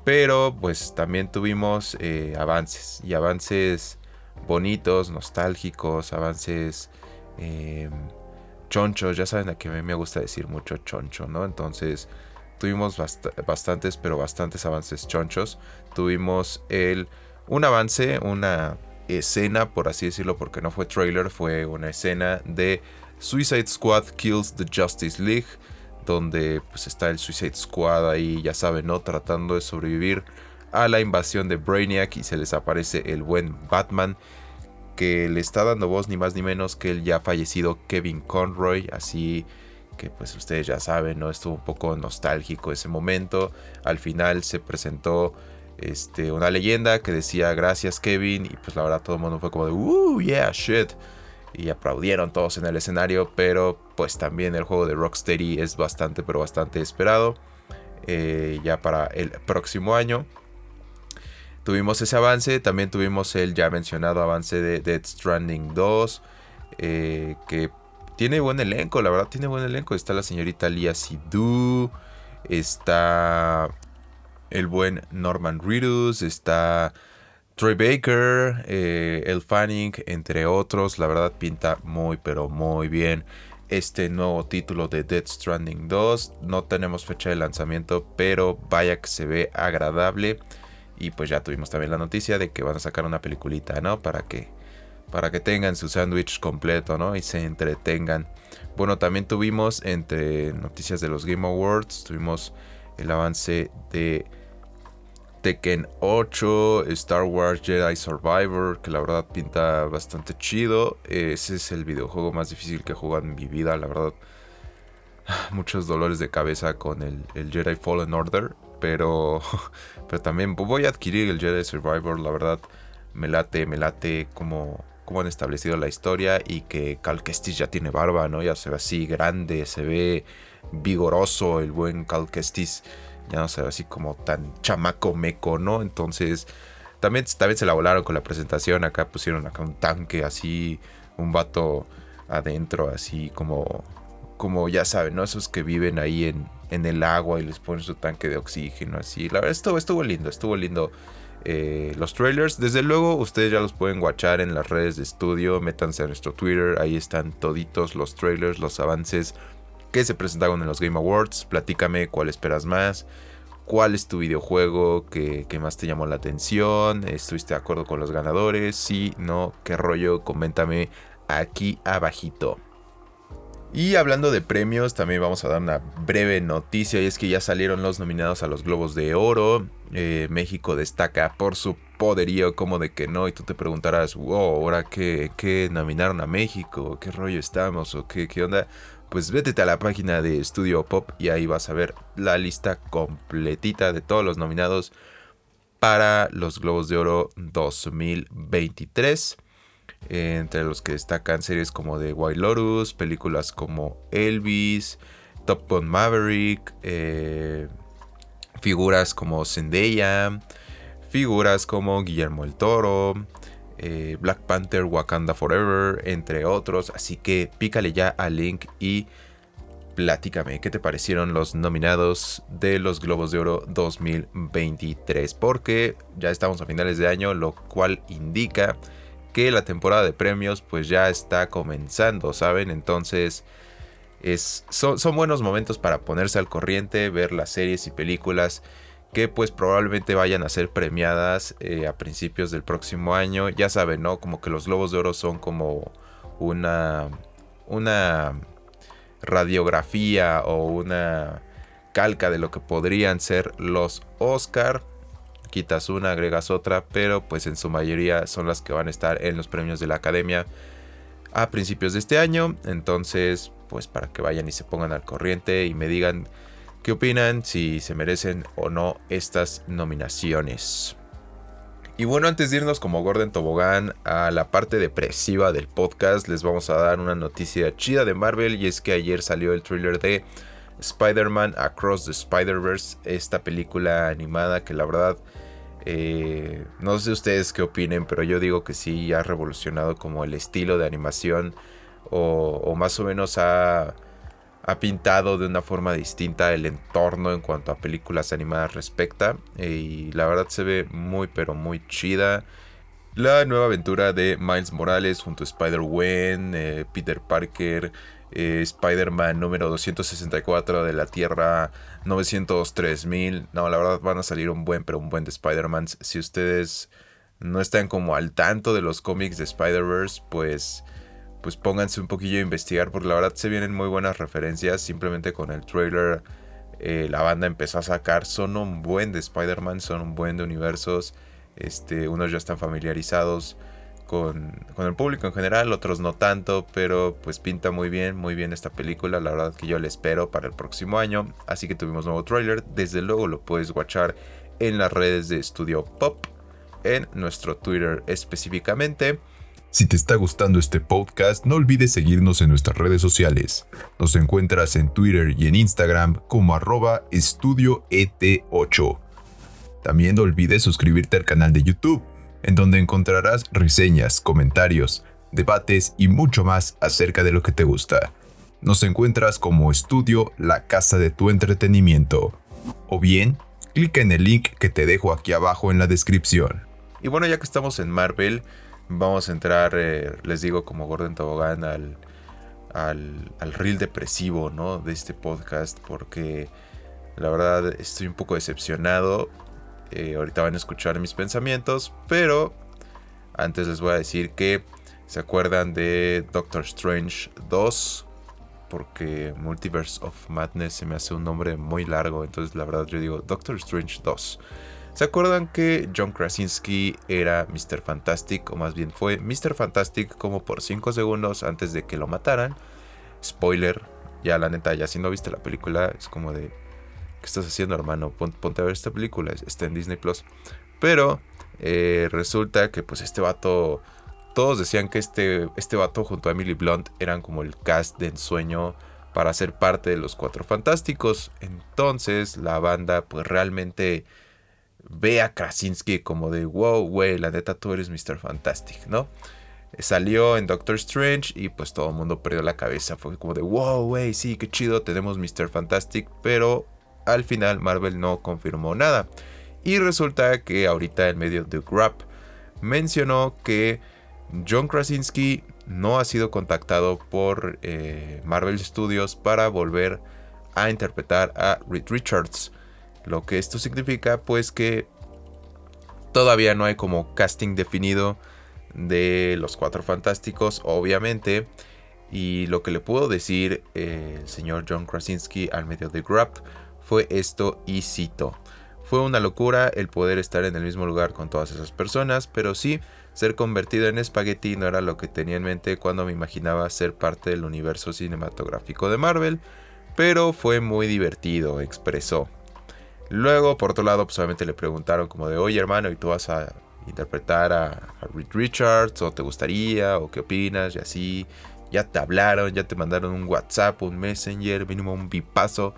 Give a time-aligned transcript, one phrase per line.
[0.02, 3.98] Pero pues también tuvimos eh, avances y avances
[4.48, 6.90] bonitos, nostálgicos, avances
[7.38, 7.92] em,
[8.68, 11.44] chonchos, ya saben a que a mí me gusta decir mucho choncho, ¿no?
[11.44, 12.08] Entonces
[12.58, 12.96] tuvimos
[13.46, 15.58] bastantes, pero bastantes avances chonchos.
[15.94, 17.08] Tuvimos el,
[17.46, 18.76] un avance, una
[19.08, 22.82] escena, por así decirlo, porque no fue trailer, fue una escena de
[23.18, 25.46] Suicide Squad Kills the Justice League,
[26.06, 29.00] donde pues está el Suicide Squad ahí, ya saben, ¿no?
[29.00, 30.24] Tratando de sobrevivir
[30.72, 34.16] a la invasión de Brainiac y se les aparece el buen Batman
[34.96, 38.88] que le está dando voz ni más ni menos que el ya fallecido Kevin Conroy,
[38.92, 39.46] así
[39.98, 41.28] que pues ustedes ya saben, ¿no?
[41.28, 43.52] Estuvo un poco nostálgico ese momento.
[43.84, 45.34] Al final se presentó
[45.76, 49.50] este, una leyenda que decía gracias Kevin y pues la verdad todo el mundo fue
[49.50, 50.92] como de, uh, yeah, shit.
[51.52, 56.22] Y aplaudieron todos en el escenario, pero pues también el juego de Rocksteady es bastante,
[56.22, 57.34] pero bastante esperado.
[58.06, 60.24] Eh, ya para el próximo año
[61.64, 62.60] tuvimos ese avance.
[62.60, 66.22] También tuvimos el ya mencionado avance de Dead Stranding 2.
[66.78, 67.70] Eh, que
[68.18, 69.94] tiene buen elenco, la verdad tiene buen elenco.
[69.94, 71.88] Está la señorita Lia Sidhu.
[72.48, 73.70] Está
[74.50, 76.22] el buen Norman Reedus.
[76.22, 76.92] Está
[77.54, 78.64] Troy Baker.
[78.66, 80.98] Eh, El Fanning, entre otros.
[80.98, 83.24] La verdad pinta muy pero muy bien
[83.68, 86.32] este nuevo título de Dead Stranding 2.
[86.42, 90.40] No tenemos fecha de lanzamiento, pero vaya que se ve agradable.
[90.98, 94.00] Y pues ya tuvimos también la noticia de que van a sacar una peliculita, ¿no?
[94.00, 94.48] Para que,
[95.10, 97.16] para que tengan su sándwich completo, ¿no?
[97.16, 98.26] Y se entretengan.
[98.76, 102.52] Bueno, también tuvimos entre noticias de los Game Awards, tuvimos
[102.96, 104.26] el avance de
[105.42, 110.98] Tekken 8, Star Wars Jedi Survivor, que la verdad pinta bastante chido.
[111.04, 114.12] Ese es el videojuego más difícil que he jugado en mi vida, la verdad.
[115.50, 119.40] Muchos dolores de cabeza con el, Jedi Fallen Order pero,
[120.08, 122.60] pero también voy a adquirir el Jedi Survivor, la verdad
[123.14, 127.68] me late, me late como, como han establecido la historia y que Cal Kestis ya
[127.68, 128.42] tiene barba, ¿no?
[128.42, 130.26] Ya se ve así grande, se ve
[130.70, 132.82] vigoroso el buen Cal Kestis,
[133.30, 135.80] ya no se ve así como tan chamaco meco, ¿no?
[135.80, 136.46] Entonces,
[137.00, 140.78] también, también se la volaron con la presentación, acá pusieron acá un tanque así,
[141.16, 141.86] un vato
[142.28, 143.84] adentro, así como,
[144.36, 145.22] como ya saben, ¿no?
[145.22, 148.98] Esos que viven ahí en, en el agua y les ponen su tanque de oxígeno,
[148.98, 149.30] así.
[149.30, 150.92] La verdad estuvo, estuvo lindo, estuvo lindo
[151.50, 152.60] eh, los trailers.
[152.60, 155.62] Desde luego, ustedes ya los pueden watchar en las redes de estudio.
[155.62, 159.34] Métanse a nuestro Twitter, ahí están toditos los trailers, los avances
[159.90, 161.46] que se presentaron en los Game Awards.
[161.46, 163.06] Platícame cuál esperas más.
[163.64, 167.08] ¿Cuál es tu videojuego que, que, más te llamó la atención?
[167.08, 168.76] ¿Estuviste de acuerdo con los ganadores?
[168.76, 170.90] Sí, no, qué rollo, coméntame
[171.28, 172.58] aquí abajito.
[173.72, 177.40] Y hablando de premios, también vamos a dar una breve noticia y es que ya
[177.40, 179.66] salieron los nominados a los Globos de Oro.
[179.92, 184.56] Eh, México destaca por su poderío, como de que no, y tú te preguntarás, wow,
[184.56, 188.68] ahora qué, nominaron a México, qué rollo estamos o qué, qué onda.
[189.10, 192.76] Pues vete a la página de Studio Pop y ahí vas a ver la lista
[192.76, 194.92] completita de todos los nominados
[195.78, 199.36] para los Globos de Oro 2023
[200.08, 202.40] entre los que destacan series como The White
[202.96, 204.98] películas como Elvis,
[205.44, 207.68] Top Gun Maverick, eh,
[208.60, 210.40] figuras como Zendaya,
[211.10, 213.14] figuras como Guillermo el Toro,
[213.78, 216.90] eh, Black Panther, Wakanda Forever, entre otros.
[216.94, 219.06] Así que pícale ya al link y
[219.94, 225.34] platícame qué te parecieron los nominados de los Globos de Oro 2023.
[225.34, 228.76] Porque ya estamos a finales de año, lo cual indica
[229.32, 232.70] que la temporada de premios pues ya está comenzando, ¿saben?
[232.70, 233.44] Entonces
[234.22, 238.62] es, son, buenos momentos para ponerse al corriente, ver las series y películas
[239.12, 243.48] que pues probablemente vayan a ser premiadas eh, a principios del próximo año.
[243.48, 244.18] Ya saben, ¿no?
[244.18, 245.92] Como que los Globos de Oro son como
[246.38, 247.08] una,
[247.66, 248.38] una
[249.22, 251.42] radiografía o una
[251.92, 254.82] calca de lo que podrían ser los Oscar
[255.50, 259.24] quitas una, agregas otra, pero pues en su mayoría son las que van a estar
[259.24, 260.46] en los premios de la academia
[261.32, 262.56] a principios de este año.
[262.64, 266.28] Entonces, pues para que vayan y se pongan al corriente y me digan
[266.82, 270.96] qué opinan, si se merecen o no estas nominaciones.
[271.96, 276.44] Y bueno, antes de irnos como Gordon Tobogán a la parte depresiva del podcast, les
[276.44, 279.98] vamos a dar una noticia chida de Marvel y es que ayer salió el thriller
[279.98, 280.24] de
[280.78, 285.18] Spider-Man Across the Spider-Verse, esta película animada que la verdad
[285.90, 290.34] eh, no sé ustedes qué opinen, pero yo digo que sí ha revolucionado como el
[290.34, 291.54] estilo de animación
[292.10, 293.94] o, más o menos ha,
[294.64, 300.12] ha, pintado de una forma distinta el entorno en cuanto a películas animadas respecta y
[300.12, 302.44] la verdad se ve muy pero muy chida.
[303.14, 307.92] La nueva aventura de Miles Morales junto a Spider-Gwen, eh, Peter Parker,
[308.30, 311.70] eh, Spider-Man número 264 de la Tierra
[312.04, 313.48] 903.000.
[313.52, 315.86] No, la verdad van a salir un buen, pero un buen de Spider-Man.
[316.00, 316.90] Si ustedes
[317.40, 320.84] no están como al tanto de los cómics de Spider-Verse, pues,
[321.42, 324.80] pues pónganse un poquillo a investigar, porque la verdad se vienen muy buenas referencias.
[324.80, 326.22] Simplemente con el trailer
[326.80, 328.26] eh, la banda empezó a sacar.
[328.26, 331.14] Son un buen de Spider-Man, son un buen de universos.
[331.56, 333.56] Este, unos ya están familiarizados
[334.08, 338.52] con, el público en general, otros no tanto, pero pues pinta muy bien, muy bien
[338.52, 342.06] esta película, la verdad que yo la espero para el próximo año, así que tuvimos
[342.06, 344.16] nuevo trailer, desde luego lo puedes watchar
[344.58, 346.26] en las redes de Studio Pop,
[346.84, 349.20] en nuestro Twitter específicamente.
[349.70, 353.66] Si te está gustando este podcast, no olvides seguirnos en nuestras redes sociales.
[353.98, 358.98] Nos encuentras en Twitter y en Instagram como arroba estudioet8.
[359.84, 362.02] También no olvides suscribirte al canal de YouTube
[362.42, 368.12] en donde encontrarás reseñas, comentarios, debates y mucho más acerca de lo que te gusta.
[368.60, 372.32] Nos encuentras como estudio La Casa de tu Entretenimiento.
[372.88, 373.38] O bien,
[373.74, 376.62] clica en el link que te dejo aquí abajo en la descripción.
[377.00, 378.42] Y bueno, ya que estamos en Marvel,
[378.88, 381.96] vamos a entrar, eh, les digo, como Gordon Tobogán al,
[382.74, 384.78] al, al reel depresivo, ¿no?
[384.78, 386.48] De este podcast, porque
[387.16, 389.30] la verdad estoy un poco decepcionado.
[389.90, 392.52] Eh, ahorita van a escuchar mis pensamientos, pero
[393.34, 394.62] antes les voy a decir que
[395.06, 398.06] se acuerdan de Doctor Strange 2,
[398.68, 403.00] porque Multiverse of Madness se me hace un nombre muy largo, entonces la verdad yo
[403.00, 404.38] digo Doctor Strange 2.
[404.92, 407.80] ¿Se acuerdan que John Krasinski era Mr.
[407.80, 409.54] Fantastic, o más bien fue Mr.
[409.54, 412.56] Fantastic como por 5 segundos antes de que lo mataran?
[413.24, 413.82] Spoiler,
[414.24, 416.50] ya la neta, ya si no viste la película, es como de
[417.20, 418.10] ¿qué estás haciendo hermano?
[418.10, 420.24] Ponte a ver esta película, está en Disney Plus.
[420.80, 421.20] Pero
[421.60, 423.82] eh, resulta que pues este vato,
[424.34, 428.08] todos decían que este, este vato junto a Emily Blunt eran como el cast de
[428.08, 428.74] ensueño
[429.12, 431.30] para ser parte de los Cuatro Fantásticos.
[431.40, 434.04] Entonces la banda pues realmente
[434.88, 438.18] ve a Krasinski como de wow, güey, la neta tú eres Mr.
[438.18, 439.08] Fantastic, ¿no?
[439.78, 442.96] Salió en Doctor Strange y pues todo el mundo perdió la cabeza.
[442.96, 445.48] Fue como de wow, güey, sí, qué chido, tenemos Mr.
[445.48, 446.66] Fantastic, pero
[447.12, 449.08] al final Marvel no confirmó nada.
[449.64, 451.92] Y resulta que ahorita en medio de Grab
[452.60, 453.80] mencionó que
[454.48, 460.00] John Krasinski no ha sido contactado por eh, Marvel Studios para volver
[460.54, 462.52] a interpretar a Reed Richards.
[463.04, 464.86] Lo que esto significa pues que
[466.12, 468.16] todavía no hay como casting definido
[468.74, 471.46] de los Cuatro Fantásticos, obviamente.
[472.10, 476.30] Y lo que le puedo decir eh, el señor John Krasinski al medio de Grab
[476.88, 478.34] fue esto y cito.
[478.82, 482.54] Fue una locura el poder estar en el mismo lugar con todas esas personas, pero
[482.54, 482.80] sí,
[483.12, 486.94] ser convertido en espagueti no era lo que tenía en mente cuando me imaginaba ser
[486.94, 489.38] parte del universo cinematográfico de Marvel,
[489.96, 492.26] pero fue muy divertido, expresó.
[493.10, 496.30] Luego, por otro lado, pues obviamente le preguntaron como de, oye hermano, ¿y tú vas
[496.30, 496.54] a
[496.86, 499.02] interpretar a, Reed Richards?
[499.02, 499.98] ¿O te gustaría?
[499.98, 500.74] ¿O qué opinas?
[500.74, 501.26] Y así,
[501.70, 505.74] ya te hablaron, ya te mandaron un WhatsApp, un Messenger, mínimo un bipazo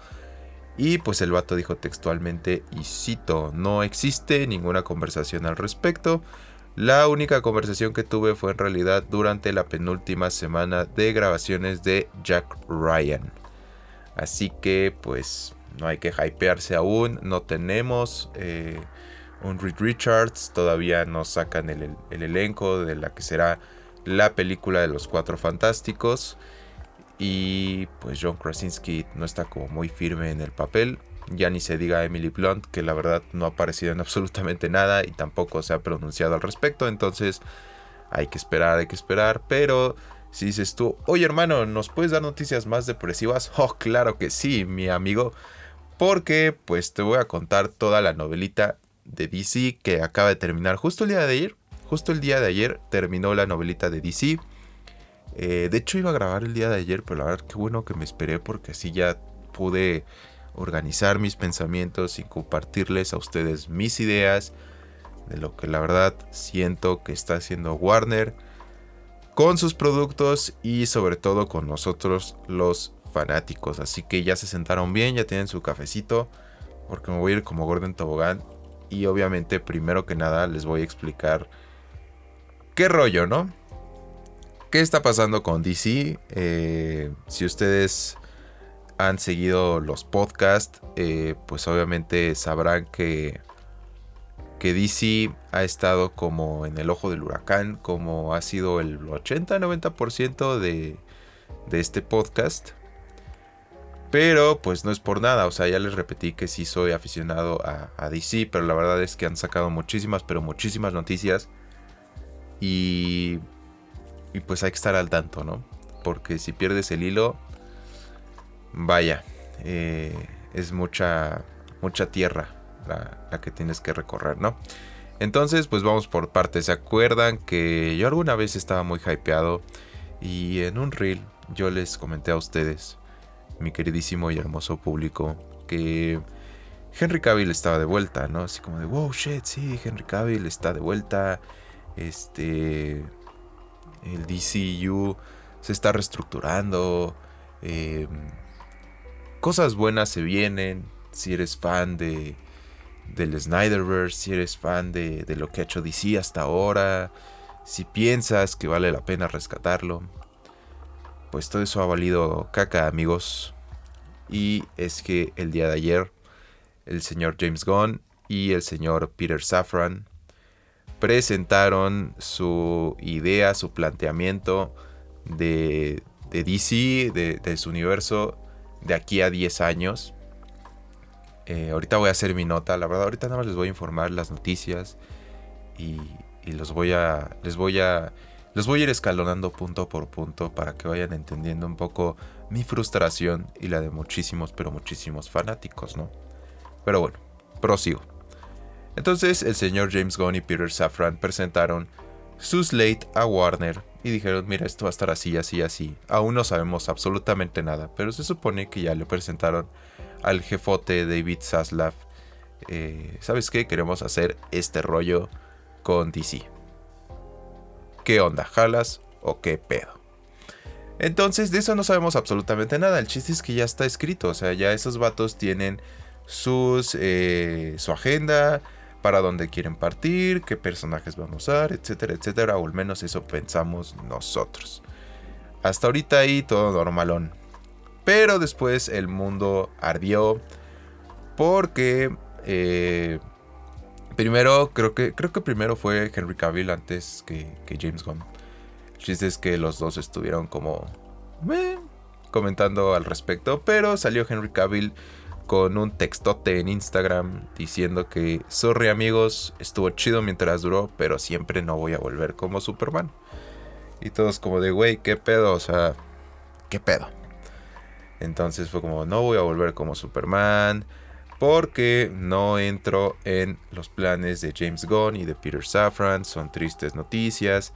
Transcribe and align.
y 0.81 0.97
pues 0.97 1.21
el 1.21 1.31
vato 1.31 1.57
dijo 1.57 1.77
textualmente, 1.77 2.65
y 2.71 2.85
cito, 2.85 3.53
no 3.55 3.83
existe 3.83 4.47
ninguna 4.47 4.81
conversación 4.81 5.45
al 5.45 5.59
respecto. 5.59 6.23
La 6.75 7.07
única 7.07 7.43
conversación 7.43 7.93
que 7.93 8.03
tuve 8.03 8.35
fue 8.35 8.53
en 8.53 8.57
realidad 8.57 9.03
durante 9.03 9.53
la 9.53 9.65
penúltima 9.65 10.31
semana 10.31 10.87
de 10.87 11.13
grabaciones 11.13 11.83
de 11.83 12.09
Jack 12.25 12.57
Ryan. 12.67 13.31
Así 14.17 14.51
que 14.63 14.97
pues 15.03 15.55
no 15.79 15.87
hay 15.87 15.99
que 15.99 16.15
hypearse 16.17 16.75
aún, 16.75 17.21
no 17.23 17.43
tenemos 17.43 18.31
eh, 18.35 18.81
un 19.43 19.59
Reed 19.59 19.75
Richards, 19.81 20.51
todavía 20.55 21.05
no 21.05 21.27
sacan 21.27 21.69
el, 21.69 21.95
el 22.11 22.23
elenco 22.23 22.87
de 22.87 22.97
la 22.97 23.13
que 23.13 23.21
será 23.21 23.59
la 24.07 24.35
película 24.35 24.81
de 24.81 24.89
los 24.89 25.09
Cuatro 25.09 25.37
Fantásticos. 25.37 26.39
Y 27.23 27.87
pues 28.01 28.19
John 28.21 28.37
Krasinski 28.37 29.05
no 29.15 29.27
está 29.27 29.45
como 29.45 29.69
muy 29.69 29.91
firme 29.91 30.31
en 30.31 30.41
el 30.41 30.53
papel. 30.53 30.99
Ya 31.29 31.51
ni 31.51 31.61
se 31.61 31.77
diga 31.77 32.03
Emily 32.03 32.31
Blunt, 32.31 32.65
que 32.67 32.83
la 32.83 32.95
verdad 32.95 33.23
no 33.35 33.45
ha 33.45 33.49
aparecido 33.49 33.93
en 33.93 34.01
absolutamente 34.01 34.71
nada 34.71 35.05
y 35.05 35.13
tampoco 35.13 35.63
se 35.63 35.75
ha 35.75 35.81
pronunciado 35.81 36.35
al 36.35 36.41
respecto. 36.41 36.89
Entonces 36.89 37.43
hay 38.11 38.29
que 38.29 38.39
esperar, 38.39 38.79
hay 38.79 38.87
que 38.87 38.95
esperar. 38.95 39.43
Pero 39.49 39.97
si 40.31 40.47
dices 40.47 40.75
tú, 40.75 40.97
oye 41.07 41.27
hermano, 41.27 41.67
¿nos 41.67 41.91
puedes 41.91 42.11
dar 42.11 42.23
noticias 42.23 42.67
más 42.67 42.87
depresivas? 42.87 43.53
Oh, 43.59 43.77
claro 43.79 44.17
que 44.17 44.31
sí, 44.31 44.65
mi 44.65 44.89
amigo. 44.89 45.35
Porque 45.99 46.57
pues 46.65 46.95
te 46.95 47.03
voy 47.03 47.19
a 47.19 47.29
contar 47.29 47.69
toda 47.69 48.01
la 48.01 48.15
novelita 48.15 48.79
de 49.05 49.29
DC 49.29 49.79
que 49.83 50.01
acaba 50.01 50.31
de 50.31 50.37
terminar 50.37 50.77
justo 50.77 51.05
el 51.05 51.11
día 51.11 51.27
de 51.27 51.35
ayer. 51.35 51.57
Justo 51.85 52.13
el 52.13 52.21
día 52.21 52.41
de 52.41 52.47
ayer 52.47 52.81
terminó 52.91 53.35
la 53.35 53.45
novelita 53.45 53.91
de 53.91 54.01
DC. 54.01 54.39
Eh, 55.35 55.69
de 55.71 55.79
hecho 55.79 55.99
iba 55.99 56.11
a 56.11 56.15
grabar 56.15 56.43
el 56.43 56.55
día 56.55 56.69
de 56.69 56.77
ayer, 56.77 57.03
pero 57.03 57.19
la 57.19 57.25
verdad 57.25 57.47
que 57.47 57.57
bueno 57.57 57.85
que 57.85 57.95
me 57.95 58.05
esperé 58.05 58.39
porque 58.39 58.73
así 58.73 58.93
ya 58.93 59.19
pude 59.53 60.05
organizar 60.55 61.19
mis 61.19 61.37
pensamientos 61.37 62.19
y 62.19 62.25
compartirles 62.25 63.13
a 63.13 63.17
ustedes 63.17 63.69
mis 63.69 64.01
ideas 64.01 64.53
de 65.29 65.37
lo 65.37 65.57
que 65.57 65.67
la 65.67 65.81
verdad 65.81 66.15
siento 66.31 67.03
que 67.03 67.13
está 67.13 67.35
haciendo 67.37 67.75
Warner 67.75 68.35
con 69.35 69.59
sus 69.59 69.75
productos 69.75 70.55
y 70.63 70.87
sobre 70.87 71.17
todo 71.17 71.49
con 71.49 71.67
nosotros 71.69 72.37
los 72.49 72.93
fanáticos. 73.13 73.79
Así 73.81 74.03
que 74.03 74.23
ya 74.23 74.37
se 74.37 74.47
sentaron 74.47 74.93
bien, 74.93 75.15
ya 75.15 75.25
tienen 75.25 75.49
su 75.49 75.63
cafecito 75.63 76.29
porque 76.89 77.11
me 77.13 77.19
voy 77.19 77.33
a 77.33 77.37
ir 77.37 77.43
como 77.45 77.67
Gordon 77.67 77.95
Tobogán 77.95 78.43
y 78.89 79.07
obviamente 79.07 79.61
primero 79.61 80.05
que 80.05 80.17
nada 80.17 80.47
les 80.49 80.65
voy 80.65 80.81
a 80.81 80.85
explicar 80.85 81.49
qué 82.75 82.89
rollo, 82.89 83.27
¿no? 83.27 83.51
¿Qué 84.71 84.79
está 84.81 85.03
pasando 85.03 85.43
con 85.43 85.63
DC? 85.65 86.21
Eh, 86.31 87.13
si 87.27 87.45
ustedes 87.45 88.17
han 88.99 89.19
seguido 89.19 89.81
los 89.81 90.05
podcasts, 90.05 90.81
eh, 90.95 91.35
pues 91.49 91.67
obviamente 91.67 92.37
sabrán 92.37 92.87
que, 92.87 93.41
que 94.61 94.73
DC 94.73 95.35
ha 95.51 95.65
estado 95.65 96.13
como 96.15 96.67
en 96.67 96.79
el 96.79 96.89
ojo 96.89 97.11
del 97.11 97.25
huracán, 97.25 97.81
como 97.83 98.33
ha 98.33 98.43
sido 98.43 98.79
el 98.79 99.01
80-90% 99.01 100.61
de, 100.61 100.97
de 101.69 101.81
este 101.81 102.01
podcast. 102.01 102.71
Pero 104.13 104.63
pues 104.63 104.85
no 104.85 104.93
es 104.93 105.01
por 105.01 105.21
nada, 105.21 105.47
o 105.47 105.51
sea, 105.51 105.67
ya 105.67 105.81
les 105.81 105.95
repetí 105.95 106.33
que 106.33 106.47
sí 106.47 106.65
soy 106.65 106.93
aficionado 106.93 107.61
a, 107.67 107.91
a, 107.97 108.09
DC, 108.09 108.49
pero 108.53 108.65
la 108.67 108.75
verdad 108.75 109.03
es 109.03 109.17
que 109.17 109.27
han 109.27 109.37
sacado 109.37 109.69
muchísimas, 109.69 110.23
pero 110.23 110.41
muchísimas 110.43 110.93
noticias. 110.93 111.49
Y 112.61 113.41
y 114.33 114.41
pues 114.41 114.63
hay 114.63 114.71
que 114.71 114.77
estar 114.77 114.95
al 114.95 115.11
tanto, 115.11 115.45
¿no? 115.45 115.65
Porque 116.05 116.39
si 116.39 116.53
pierdes 116.53 116.91
el 116.91 117.03
hilo, 117.03 117.37
vaya, 118.73 119.25
eh, 119.65 120.15
es 120.55 120.73
mucha, 120.73 121.43
mucha 121.83 122.07
tierra 122.07 122.49
la, 122.87 123.41
que 123.41 123.51
tienes 123.51 123.81
que 123.81 123.93
recorrer, 123.93 124.39
¿no? 124.39 124.57
Entonces, 125.19 125.67
pues 125.67 125.83
vamos 125.83 126.09
por 126.09 126.31
partes. 126.31 126.67
¿Se 126.67 126.73
acuerdan 126.73 127.39
que 127.39 127.97
yo 127.99 128.07
alguna 128.09 128.37
vez 128.37 128.57
estaba 128.57 128.83
muy 128.83 129.01
hypeado? 129.01 129.61
Y 130.21 130.63
en 130.63 130.79
un 130.79 130.93
reel 130.93 131.21
yo 131.55 131.71
les 131.71 131.99
comenté 131.99 132.31
a 132.31 132.37
ustedes, 132.37 132.99
mi 133.59 133.73
queridísimo 133.73 134.31
y 134.31 134.39
hermoso 134.39 134.79
público, 134.79 135.37
que 135.67 136.21
Henry 136.99 137.21
Cavill 137.21 137.51
estaba 137.51 137.79
de 137.79 137.85
vuelta, 137.85 138.29
¿no? 138.29 138.43
Así 138.43 138.61
como 138.61 138.79
de, 138.79 138.87
wow, 138.87 139.13
shit, 139.13 139.45
sí, 139.45 139.79
Henry 139.85 140.05
Cavill 140.05 140.47
está 140.47 140.73
de 140.73 140.81
vuelta. 140.81 141.41
Este, 141.97 143.05
el 144.05 144.27
DCU 144.27 145.17
se 145.61 145.73
está 145.73 145.93
reestructurando. 145.93 147.15
Em, 147.63 148.09
cosas 149.41 149.75
buenas 149.75 150.09
se 150.09 150.23
vienen. 150.23 150.85
Si 151.13 151.35
eres 151.35 151.57
fan 151.57 151.97
de 151.97 152.37
del 153.15 153.39
Snyderverse, 153.41 154.17
si 154.17 154.33
eres 154.33 154.57
fan 154.57 154.93
de, 154.93 155.25
de, 155.25 155.35
lo 155.35 155.51
que 155.51 155.61
ha 155.61 155.65
hecho 155.65 155.83
DC 155.83 156.17
hasta 156.17 156.43
ahora, 156.43 157.11
si 157.65 157.85
piensas 157.85 158.55
que 158.55 158.69
vale 158.69 158.93
la 158.93 159.05
pena 159.05 159.27
rescatarlo, 159.27 160.03
pues 161.31 161.49
todo 161.49 161.63
eso 161.63 161.83
ha 161.83 161.87
valido 161.87 162.49
caca, 162.53 162.87
amigos. 162.87 163.55
Y 164.29 164.65
es 164.77 165.03
que 165.03 165.33
el 165.37 165.51
día 165.51 165.67
de 165.69 165.75
ayer, 165.75 166.13
el 166.87 167.03
señor 167.03 167.37
James 167.39 167.65
Gunn 167.65 168.01
y 168.29 168.53
el 168.53 168.63
señor 168.63 169.11
Peter 169.11 169.43
Safran 169.43 170.09
presentaron 171.01 172.15
su 172.19 172.97
idea, 173.01 173.55
su 173.55 173.73
planteamiento 173.73 174.75
de, 175.25 176.03
DC, 176.31 177.11
de, 177.13 177.57
su 177.57 177.71
universo 177.71 178.39
de 178.83 178.95
aquí 178.95 179.23
a 179.23 179.31
10 179.31 179.61
años. 179.63 180.15
Eh, 181.47 181.71
ahorita 181.71 181.97
voy 181.97 182.09
a 182.09 182.13
hacer 182.13 182.35
mi 182.35 182.45
nota, 182.45 182.77
la 182.77 182.87
verdad 182.87 183.05
ahorita 183.05 183.27
nada 183.27 183.39
más 183.39 183.47
les 183.47 183.57
voy 183.57 183.67
a 183.67 183.71
informar 183.71 184.11
las 184.13 184.31
noticias 184.31 184.99
y, 185.77 185.99
los 186.47 186.73
voy 186.73 186.93
a, 186.93 187.37
les 187.43 187.57
voy 187.57 187.81
a, 187.81 188.13
les 188.55 188.67
voy 188.67 188.81
a 188.81 188.83
ir 188.85 188.91
escalonando 188.91 189.53
punto 189.53 189.89
por 189.89 190.09
punto 190.09 190.53
para 190.53 190.77
que 190.77 190.89
vayan 190.89 191.13
entendiendo 191.13 191.67
un 191.67 191.77
poco 191.77 192.17
mi 192.51 192.65
frustración 192.65 193.47
y 193.61 193.69
la 193.69 193.81
de 193.81 193.91
muchísimos, 193.91 194.53
pero 194.53 194.71
muchísimos 194.71 195.31
fanáticos, 195.31 195.97
¿no? 195.97 196.11
Pero 196.85 197.01
bueno, 197.01 197.19
prosigo. 197.61 198.10
Entonces 198.97 199.43
el 199.43 199.55
señor 199.55 199.91
James 199.93 200.17
Gunn 200.17 200.35
y 200.35 200.41
Peter 200.41 200.71
Safran 200.71 201.17
presentaron 201.17 201.89
su 202.39 202.65
slate 202.65 203.07
a 203.15 203.27
Warner 203.27 203.83
y 204.03 204.11
dijeron, 204.11 204.47
mira, 204.49 204.67
esto 204.67 204.87
va 204.87 204.89
a 204.89 204.91
estar 204.91 205.11
así, 205.11 205.37
así, 205.37 205.63
así. 205.63 205.97
Aún 206.09 206.35
no 206.35 206.45
sabemos 206.45 206.89
absolutamente 206.89 207.63
nada, 207.63 207.91
pero 207.97 208.13
se 208.13 208.25
supone 208.25 208.69
que 208.69 208.83
ya 208.83 208.95
le 208.95 209.07
presentaron 209.07 209.67
al 210.23 210.43
jefote 210.43 211.07
David 211.07 211.39
Zaslav, 211.41 211.95
eh, 212.69 213.17
¿sabes 213.21 213.51
qué? 213.51 213.67
Queremos 213.67 214.03
hacer 214.03 214.37
este 214.51 214.83
rollo 214.83 215.29
con 215.83 216.13
DC. 216.13 216.43
¿Qué 218.05 218.21
onda? 218.21 218.45
¿Jalas 218.45 219.01
o 219.23 219.41
qué 219.41 219.59
pedo? 219.59 220.01
Entonces 220.99 221.51
de 221.51 221.59
eso 221.59 221.75
no 221.75 221.85
sabemos 221.85 222.17
absolutamente 222.17 222.79
nada. 222.79 222.99
El 222.99 223.07
chiste 223.07 223.33
es 223.33 223.43
que 223.43 223.55
ya 223.55 223.65
está 223.65 223.87
escrito. 223.87 224.29
O 224.29 224.35
sea, 224.35 224.53
ya 224.53 224.73
esos 224.73 224.99
vatos 224.99 225.37
tienen 225.37 225.81
sus, 226.27 226.97
eh, 226.99 227.75
su 227.79 227.93
agenda, 227.93 228.61
para 229.03 229.21
dónde 229.21 229.49
quieren 229.49 229.77
partir, 229.77 230.43
qué 230.43 230.57
personajes 230.57 231.17
van 231.17 231.33
a 231.33 231.37
usar, 231.37 231.73
etcétera, 231.73 232.15
etcétera. 232.15 232.57
O 232.57 232.67
al 232.67 232.73
menos 232.73 233.03
eso 233.03 233.25
pensamos 233.25 233.97
nosotros. 234.09 234.83
Hasta 235.63 235.87
ahorita 235.87 236.19
ahí 236.19 236.43
todo 236.43 236.73
normalón. 236.73 237.33
Pero 238.05 238.39
después 238.39 238.89
el 238.89 239.09
mundo 239.09 239.71
ardió. 239.81 240.41
Porque 241.37 242.15
eh, 242.45 243.19
primero, 244.17 244.71
creo 244.73 244.95
que, 244.95 245.15
creo 245.15 245.33
que 245.33 245.41
primero 245.41 245.77
fue 245.77 246.11
Henry 246.15 246.35
Cavill 246.35 246.71
antes 246.71 247.25
que, 247.27 247.47
James 247.81 248.03
Gunn. 248.03 248.23
El 248.95 248.99
chiste 248.99 249.27
es 249.27 249.39
que 249.39 249.57
los 249.57 249.79
dos 249.79 249.97
estuvieron 249.97 250.47
como 250.47 250.87
comentando 252.31 252.95
al 252.95 253.05
respecto. 253.05 253.63
Pero 253.65 253.97
salió 253.97 254.27
Henry 254.29 254.51
Cavill 254.51 254.93
con 255.51 255.79
un 255.79 255.91
textote 255.91 256.61
en 256.61 256.69
Instagram 256.69 257.49
diciendo 257.59 258.09
que, 258.09 258.41
sorry 258.47 258.87
amigos, 258.87 259.53
estuvo 259.59 259.91
chido 259.91 260.23
mientras 260.23 260.63
duró, 260.63 260.93
pero 260.97 261.19
siempre 261.19 261.61
no 261.61 261.77
voy 261.77 261.93
a 261.93 261.99
volver 261.99 262.37
como 262.37 262.61
Superman. 262.61 263.11
Y 264.01 264.11
todos 264.11 264.39
como 264.39 264.61
de, 264.61 264.71
güey, 264.71 264.99
¿qué 264.99 265.17
pedo? 265.17 265.53
O 265.53 265.59
sea, 265.59 265.95
¿qué 266.69 266.79
pedo? 266.79 267.09
Entonces 268.21 268.71
fue 268.71 268.81
como, 268.81 269.07
no 269.07 269.23
voy 269.23 269.39
a 269.39 269.41
volver 269.41 269.75
como 269.75 269.97
Superman. 269.97 270.85
Porque 271.41 272.13
no 272.15 272.61
entro 272.61 273.17
en 273.25 273.59
los 273.73 273.89
planes 273.89 274.41
de 274.43 274.55
James 274.57 274.85
Gunn 274.85 275.17
y 275.17 275.25
de 275.25 275.35
Peter 275.35 275.65
Safran. 275.65 276.25
Son 276.25 276.53
tristes 276.53 276.95
noticias 276.95 277.73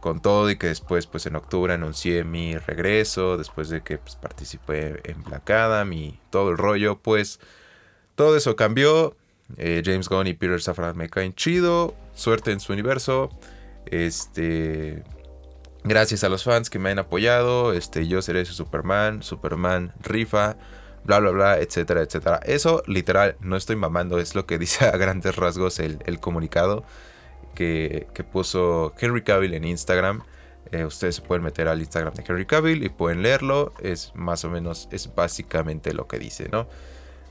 con 0.00 0.20
todo 0.20 0.50
y 0.50 0.56
que 0.56 0.68
después 0.68 1.06
pues 1.06 1.26
en 1.26 1.36
octubre 1.36 1.72
anuncié 1.74 2.24
mi 2.24 2.56
regreso, 2.56 3.36
después 3.36 3.68
de 3.68 3.82
que 3.82 3.98
pues, 3.98 4.16
participé 4.16 5.00
en 5.04 5.22
Black 5.22 5.48
Adam 5.50 5.92
y 5.92 6.18
todo 6.30 6.50
el 6.50 6.58
rollo, 6.58 6.98
pues 6.98 7.38
todo 8.14 8.36
eso 8.36 8.56
cambió. 8.56 9.16
Eh, 9.56 9.82
James 9.84 10.08
Gunn 10.08 10.26
y 10.26 10.34
Peter 10.34 10.60
Safran 10.60 10.96
me 10.96 11.08
caen 11.08 11.34
chido, 11.34 11.94
suerte 12.14 12.52
en 12.52 12.60
su 12.60 12.72
universo. 12.72 13.30
Este, 13.86 15.02
gracias 15.84 16.24
a 16.24 16.28
los 16.28 16.44
fans 16.44 16.70
que 16.70 16.78
me 16.78 16.90
han 16.90 16.98
apoyado, 16.98 17.72
este, 17.72 18.06
yo 18.06 18.22
seré 18.22 18.44
su 18.44 18.54
Superman, 18.54 19.22
Superman 19.22 19.92
rifa, 20.02 20.56
bla 21.04 21.18
bla 21.18 21.30
bla, 21.30 21.58
etcétera, 21.58 22.02
etcétera. 22.02 22.40
Eso 22.44 22.82
literal, 22.86 23.36
no 23.40 23.56
estoy 23.56 23.76
mamando, 23.76 24.18
es 24.18 24.34
lo 24.34 24.46
que 24.46 24.58
dice 24.60 24.86
a 24.86 24.96
grandes 24.96 25.36
rasgos 25.36 25.78
el, 25.78 25.98
el 26.06 26.20
comunicado 26.20 26.84
que, 27.54 28.06
puso 28.32 28.94
Henry 28.98 29.22
Cavill 29.22 29.54
en 29.54 29.64
Instagram. 29.64 30.22
Eh, 30.72 30.84
ustedes 30.84 31.16
se 31.16 31.22
pueden 31.22 31.42
meter 31.42 31.68
al 31.68 31.80
Instagram 31.80 32.14
de 32.14 32.24
Henry 32.26 32.46
Cavill 32.46 32.84
y 32.84 32.88
pueden 32.88 33.22
leerlo. 33.22 33.72
Es 33.82 34.12
más 34.14 34.44
o 34.44 34.50
menos, 34.50 34.88
es 34.92 35.14
básicamente 35.14 35.92
lo 35.94 36.06
que 36.06 36.18
dice, 36.18 36.48
¿no? 36.50 36.68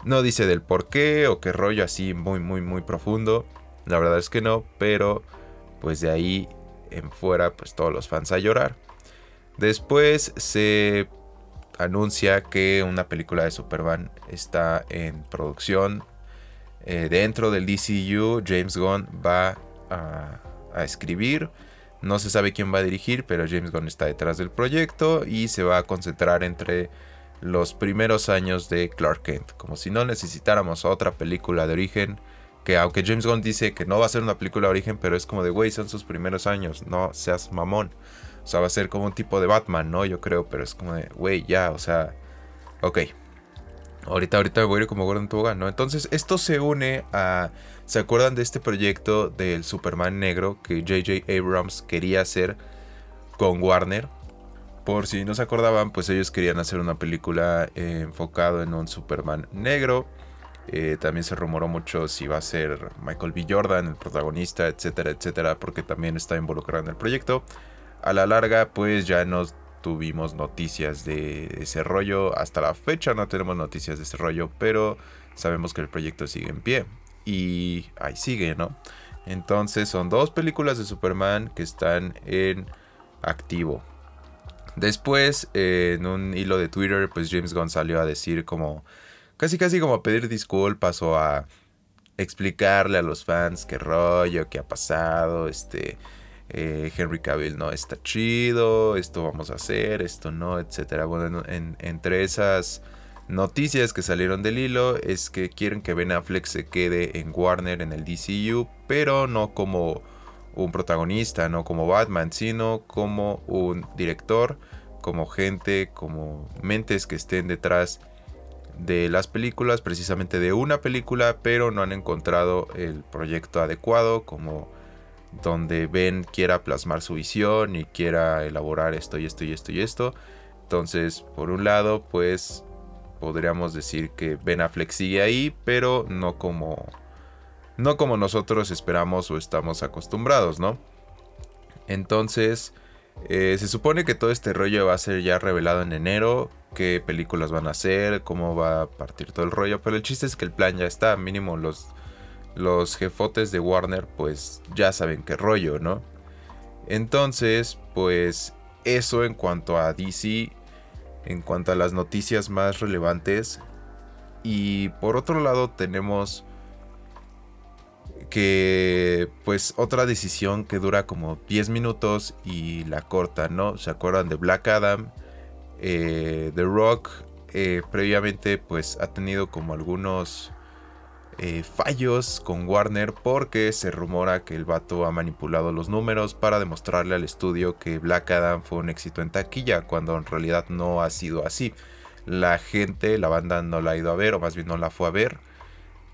No 0.03 0.21
dice 0.21 0.45
del 0.45 0.61
por 0.61 0.89
qué 0.89 1.27
o 1.27 1.39
qué 1.39 1.51
rollo 1.51 1.83
así 1.83 2.13
muy, 2.13 2.39
muy, 2.39 2.61
muy 2.61 2.81
profundo. 2.81 3.45
La 3.85 3.99
verdad 3.99 4.17
es 4.17 4.29
que 4.29 4.41
no, 4.41 4.63
pero 4.77 5.23
pues 5.81 5.99
de 6.01 6.11
ahí 6.11 6.49
en 6.91 7.11
fuera, 7.11 7.53
pues 7.53 7.75
todos 7.75 7.91
los 7.91 8.07
fans 8.07 8.31
a 8.31 8.39
llorar. 8.39 8.75
Después 9.57 10.33
se 10.37 11.09
anuncia 11.77 12.41
que 12.41 12.85
una 12.87 13.07
película 13.07 13.43
de 13.43 13.51
Superman 13.51 14.11
está 14.29 14.85
en 14.89 15.23
producción. 15.23 16.03
Eh, 16.85 17.07
dentro 17.09 17.51
del 17.51 17.65
DCU, 17.65 18.41
James 18.45 18.77
Gunn 18.77 19.07
va 19.25 19.57
a, 19.89 20.41
escribir. 20.83 21.49
No 22.01 22.19
se 22.19 22.29
sabe 22.29 22.53
quién 22.53 22.73
va 22.73 22.79
a 22.79 22.83
dirigir, 22.83 23.25
pero 23.25 23.45
James 23.47 23.71
Gunn 23.71 23.87
está 23.87 24.05
detrás 24.05 24.37
del 24.37 24.49
proyecto 24.49 25.25
y 25.25 25.49
se 25.49 25.63
va 25.63 25.77
a 25.77 25.83
concentrar 25.83 26.43
entre 26.43 26.89
los 27.41 27.73
primeros 27.73 28.29
años 28.29 28.69
de 28.69 28.89
Clark 28.89 29.23
Kent. 29.23 29.51
Como 29.57 29.75
si 29.75 29.89
no 29.89 30.05
necesitáramos 30.05 30.85
otra 30.85 31.11
película 31.11 31.67
de 31.67 31.73
origen. 31.73 32.21
Que 32.63 32.77
aunque 32.77 33.03
James 33.05 33.25
Gunn 33.25 33.41
dice 33.41 33.73
que 33.73 33.85
no 33.85 33.99
va 33.99 34.05
a 34.05 34.09
ser 34.09 34.21
una 34.21 34.37
película 34.37 34.67
de 34.67 34.71
origen, 34.71 34.97
pero 34.97 35.17
es 35.17 35.25
como 35.25 35.43
de, 35.43 35.49
güey, 35.49 35.71
son 35.71 35.89
sus 35.89 36.03
primeros 36.03 36.45
años, 36.47 36.85
no 36.85 37.13
seas 37.13 37.51
mamón. 37.51 37.91
O 38.43 38.47
sea, 38.47 38.59
va 38.59 38.67
a 38.67 38.69
ser 38.69 38.89
como 38.89 39.05
un 39.05 39.13
tipo 39.13 39.41
de 39.41 39.47
Batman, 39.47 39.91
¿no? 39.91 40.05
Yo 40.05 40.21
creo, 40.21 40.47
pero 40.47 40.63
es 40.63 40.75
como 40.75 40.93
de, 40.93 41.09
güey, 41.15 41.43
ya, 41.47 41.71
o 41.71 41.79
sea, 41.79 42.13
ok. 42.81 42.99
Ahorita, 44.09 44.37
ahorita 44.37 44.61
me 44.61 44.67
voy 44.67 44.79
a 44.79 44.81
ir 44.83 44.87
como 44.87 45.05
Gordon 45.05 45.29
Tobogán, 45.29 45.59
¿no? 45.59 45.67
Entonces, 45.67 46.07
esto 46.11 46.37
se 46.37 46.59
une 46.59 47.05
a 47.13 47.51
¿Se 47.89 47.97
acuerdan 47.97 48.35
de 48.35 48.43
este 48.43 48.59
proyecto 48.59 49.29
del 49.29 49.63
Superman 49.63 50.19
negro 50.19 50.59
que 50.61 50.83
JJ 50.83 51.23
Abrams 51.27 51.81
quería 51.81 52.21
hacer 52.21 52.55
con 53.35 53.63
Warner? 53.63 54.07
Por 54.85 55.07
si 55.07 55.25
no 55.25 55.33
se 55.33 55.41
acordaban, 55.41 55.89
pues 55.89 56.07
ellos 56.09 56.29
querían 56.29 56.59
hacer 56.59 56.79
una 56.79 56.99
película 56.99 57.67
eh, 57.73 58.01
enfocado 58.03 58.61
en 58.61 58.75
un 58.75 58.87
Superman 58.87 59.47
negro. 59.53 60.05
Eh, 60.67 60.97
también 61.01 61.23
se 61.23 61.33
rumoró 61.33 61.67
mucho 61.67 62.07
si 62.07 62.27
va 62.27 62.37
a 62.37 62.41
ser 62.41 62.91
Michael 63.01 63.31
B. 63.31 63.47
Jordan 63.49 63.87
el 63.87 63.95
protagonista, 63.95 64.67
etcétera, 64.67 65.09
etcétera, 65.09 65.59
porque 65.59 65.81
también 65.81 66.15
está 66.15 66.35
involucrado 66.35 66.83
en 66.83 66.89
el 66.91 66.95
proyecto. 66.95 67.41
A 68.03 68.13
la 68.13 68.27
larga, 68.27 68.69
pues 68.69 69.07
ya 69.07 69.25
no 69.25 69.47
tuvimos 69.81 70.33
noticias 70.33 71.05
de 71.05 71.45
ese 71.61 71.83
rollo. 71.83 72.37
Hasta 72.37 72.61
la 72.61 72.73
fecha 72.73 73.13
no 73.13 73.27
tenemos 73.27 73.55
noticias 73.55 73.97
de 73.97 74.03
ese 74.03 74.17
rollo, 74.17 74.49
pero 74.57 74.97
sabemos 75.35 75.73
que 75.73 75.81
el 75.81 75.89
proyecto 75.89 76.27
sigue 76.27 76.49
en 76.49 76.61
pie 76.61 76.85
y 77.25 77.87
ahí 77.99 78.15
sigue, 78.15 78.55
¿no? 78.55 78.75
Entonces 79.25 79.89
son 79.89 80.09
dos 80.09 80.31
películas 80.31 80.77
de 80.77 80.85
Superman 80.85 81.51
que 81.55 81.63
están 81.63 82.13
en 82.25 82.65
activo. 83.21 83.83
Después, 84.75 85.49
en 85.53 86.05
un 86.05 86.35
hilo 86.35 86.57
de 86.57 86.69
Twitter, 86.69 87.09
pues 87.13 87.29
James 87.29 87.53
Gunn 87.53 87.69
salió 87.69 87.99
a 87.99 88.05
decir 88.05 88.45
como, 88.45 88.85
casi 89.37 89.57
casi 89.57 89.79
como 89.79 89.95
a 89.95 90.03
pedir 90.03 90.29
disculpas 90.29 91.01
o 91.01 91.17
a 91.17 91.47
explicarle 92.17 92.97
a 92.97 93.01
los 93.01 93.25
fans 93.25 93.65
qué 93.65 93.77
rollo, 93.77 94.49
qué 94.49 94.59
ha 94.59 94.67
pasado, 94.67 95.47
este, 95.47 95.97
eh, 96.49 96.91
Henry 96.95 97.19
Cavill 97.19 97.57
no 97.57 97.71
está 97.71 98.01
chido, 98.01 98.97
esto 98.97 99.23
vamos 99.23 99.49
a 99.51 99.55
hacer, 99.55 100.01
esto 100.01 100.31
no, 100.31 100.59
etcétera. 100.59 101.05
Bueno, 101.05 101.43
entre 101.47 102.23
esas 102.23 102.81
Noticias 103.29 103.93
que 103.93 104.01
salieron 104.01 104.41
del 104.41 104.57
hilo 104.57 104.97
es 104.97 105.29
que 105.29 105.51
quieren 105.51 105.83
que 105.83 105.93
Ben 105.93 106.11
Affleck 106.11 106.47
se 106.47 106.65
quede 106.65 107.19
en 107.19 107.31
Warner 107.31 107.83
en 107.83 107.93
el 107.93 108.03
DCU, 108.03 108.67
pero 108.87 109.27
no 109.27 109.53
como 109.53 110.01
un 110.55 110.71
protagonista, 110.71 111.47
no 111.47 111.63
como 111.63 111.85
Batman, 111.85 112.33
sino 112.33 112.81
como 112.87 113.43
un 113.45 113.85
director, 113.95 114.57
como 115.03 115.27
gente, 115.27 115.91
como 115.93 116.49
mentes 116.63 117.05
que 117.05 117.15
estén 117.15 117.47
detrás 117.47 117.99
de 118.79 119.09
las 119.09 119.27
películas, 119.27 119.81
precisamente 119.81 120.39
de 120.39 120.51
una 120.51 120.81
película, 120.81 121.37
pero 121.43 121.69
no 121.69 121.83
han 121.83 121.91
encontrado 121.91 122.67
el 122.73 123.03
proyecto 123.03 123.61
adecuado, 123.61 124.23
como 124.25 124.71
donde 125.31 125.87
Ben 125.87 126.23
quiera 126.23 126.63
plasmar 126.63 127.01
su 127.01 127.15
visión 127.15 127.75
y 127.75 127.85
quiera 127.85 128.45
elaborar 128.45 128.93
esto 128.93 129.17
y 129.17 129.25
esto 129.25 129.43
y 129.43 129.53
esto 129.53 129.71
y 129.71 129.81
esto. 129.81 130.13
Entonces, 130.63 131.25
por 131.35 131.49
un 131.49 131.63
lado, 131.63 132.03
pues 132.09 132.63
podríamos 133.19 133.73
decir 133.73 134.11
que 134.11 134.35
Ben 134.35 134.61
Affleck 134.61 134.91
sigue 134.91 135.21
ahí, 135.21 135.55
pero 135.65 136.05
no 136.09 136.37
como 136.37 136.87
no 137.77 137.95
como 137.95 138.17
nosotros 138.17 138.71
esperamos 138.71 139.31
o 139.31 139.37
estamos 139.37 139.83
acostumbrados, 139.83 140.59
¿no? 140.59 140.77
Entonces, 141.87 142.73
eh, 143.29 143.55
se 143.57 143.67
supone 143.67 144.05
que 144.05 144.15
todo 144.15 144.31
este 144.31 144.53
rollo 144.53 144.85
va 144.85 144.93
a 144.93 144.97
ser 144.97 145.21
ya 145.23 145.39
revelado 145.39 145.81
en 145.81 145.93
enero, 145.93 146.51
qué 146.75 147.01
películas 147.05 147.51
van 147.51 147.67
a 147.67 147.71
hacer, 147.71 148.21
cómo 148.23 148.55
va 148.55 148.83
a 148.83 148.87
partir 148.87 149.31
todo 149.31 149.45
el 149.45 149.51
rollo, 149.51 149.81
pero 149.81 149.95
el 149.95 150.03
chiste 150.03 150.25
es 150.25 150.35
que 150.35 150.45
el 150.45 150.51
plan 150.51 150.77
ya 150.77 150.85
está, 150.85 151.15
mínimo 151.17 151.57
los 151.57 151.87
los 152.55 152.97
jefotes 152.97 153.51
de 153.51 153.59
Warner 153.59 154.07
pues 154.07 154.61
ya 154.75 154.91
saben 154.91 155.23
qué 155.23 155.35
rollo, 155.37 155.79
¿no? 155.79 156.01
Entonces, 156.87 157.77
pues 157.93 158.53
eso 158.83 159.23
en 159.23 159.33
cuanto 159.33 159.77
a 159.77 159.93
DC 159.93 160.51
en 161.25 161.41
cuanto 161.41 161.71
a 161.71 161.75
las 161.75 161.93
noticias 161.93 162.49
más 162.49 162.79
relevantes. 162.79 163.59
Y 164.43 164.89
por 165.01 165.15
otro 165.15 165.39
lado 165.39 165.69
tenemos 165.69 166.43
que 168.29 169.29
pues 169.43 169.73
otra 169.77 170.05
decisión 170.05 170.65
que 170.65 170.79
dura 170.79 171.05
como 171.05 171.39
10 171.47 171.69
minutos 171.69 172.35
y 172.43 172.83
la 172.85 173.01
corta, 173.01 173.49
¿no? 173.49 173.77
¿Se 173.77 173.89
acuerdan 173.89 174.29
de 174.29 174.35
Black 174.35 174.67
Adam? 174.67 175.11
Eh, 175.79 176.51
The 176.55 176.63
Rock 176.63 177.09
eh, 177.53 177.81
previamente 177.91 178.57
pues 178.57 178.97
ha 178.99 179.07
tenido 179.07 179.47
como 179.47 179.73
algunos 179.73 180.51
eh, 181.41 181.63
fallos 181.63 182.41
con 182.41 182.67
Warner 182.67 183.13
porque 183.13 183.71
se 183.71 183.91
rumora 183.91 184.43
que 184.43 184.55
el 184.55 184.65
vato 184.65 185.05
ha 185.05 185.11
manipulado 185.11 185.71
los 185.71 185.87
números 185.87 186.33
para 186.33 186.59
demostrarle 186.59 187.15
al 187.15 187.23
estudio 187.23 187.79
que 187.79 187.97
Black 187.97 188.29
Adam 188.31 188.61
fue 188.61 188.79
un 188.79 188.89
éxito 188.89 189.21
en 189.21 189.29
taquilla 189.29 189.83
cuando 189.83 190.17
en 190.17 190.25
realidad 190.25 190.65
no 190.67 191.01
ha 191.01 191.09
sido 191.09 191.45
así. 191.45 191.73
la 192.25 192.57
gente, 192.59 193.17
la 193.17 193.29
banda 193.29 193.63
no 193.63 193.81
la 193.81 193.91
ha 193.91 193.97
ido 193.97 194.11
a 194.11 194.15
ver, 194.15 194.33
o 194.35 194.39
más 194.39 194.55
bien 194.55 194.67
no 194.67 194.77
la 194.77 194.89
fue 194.89 195.07
a 195.07 195.11
ver. 195.11 195.39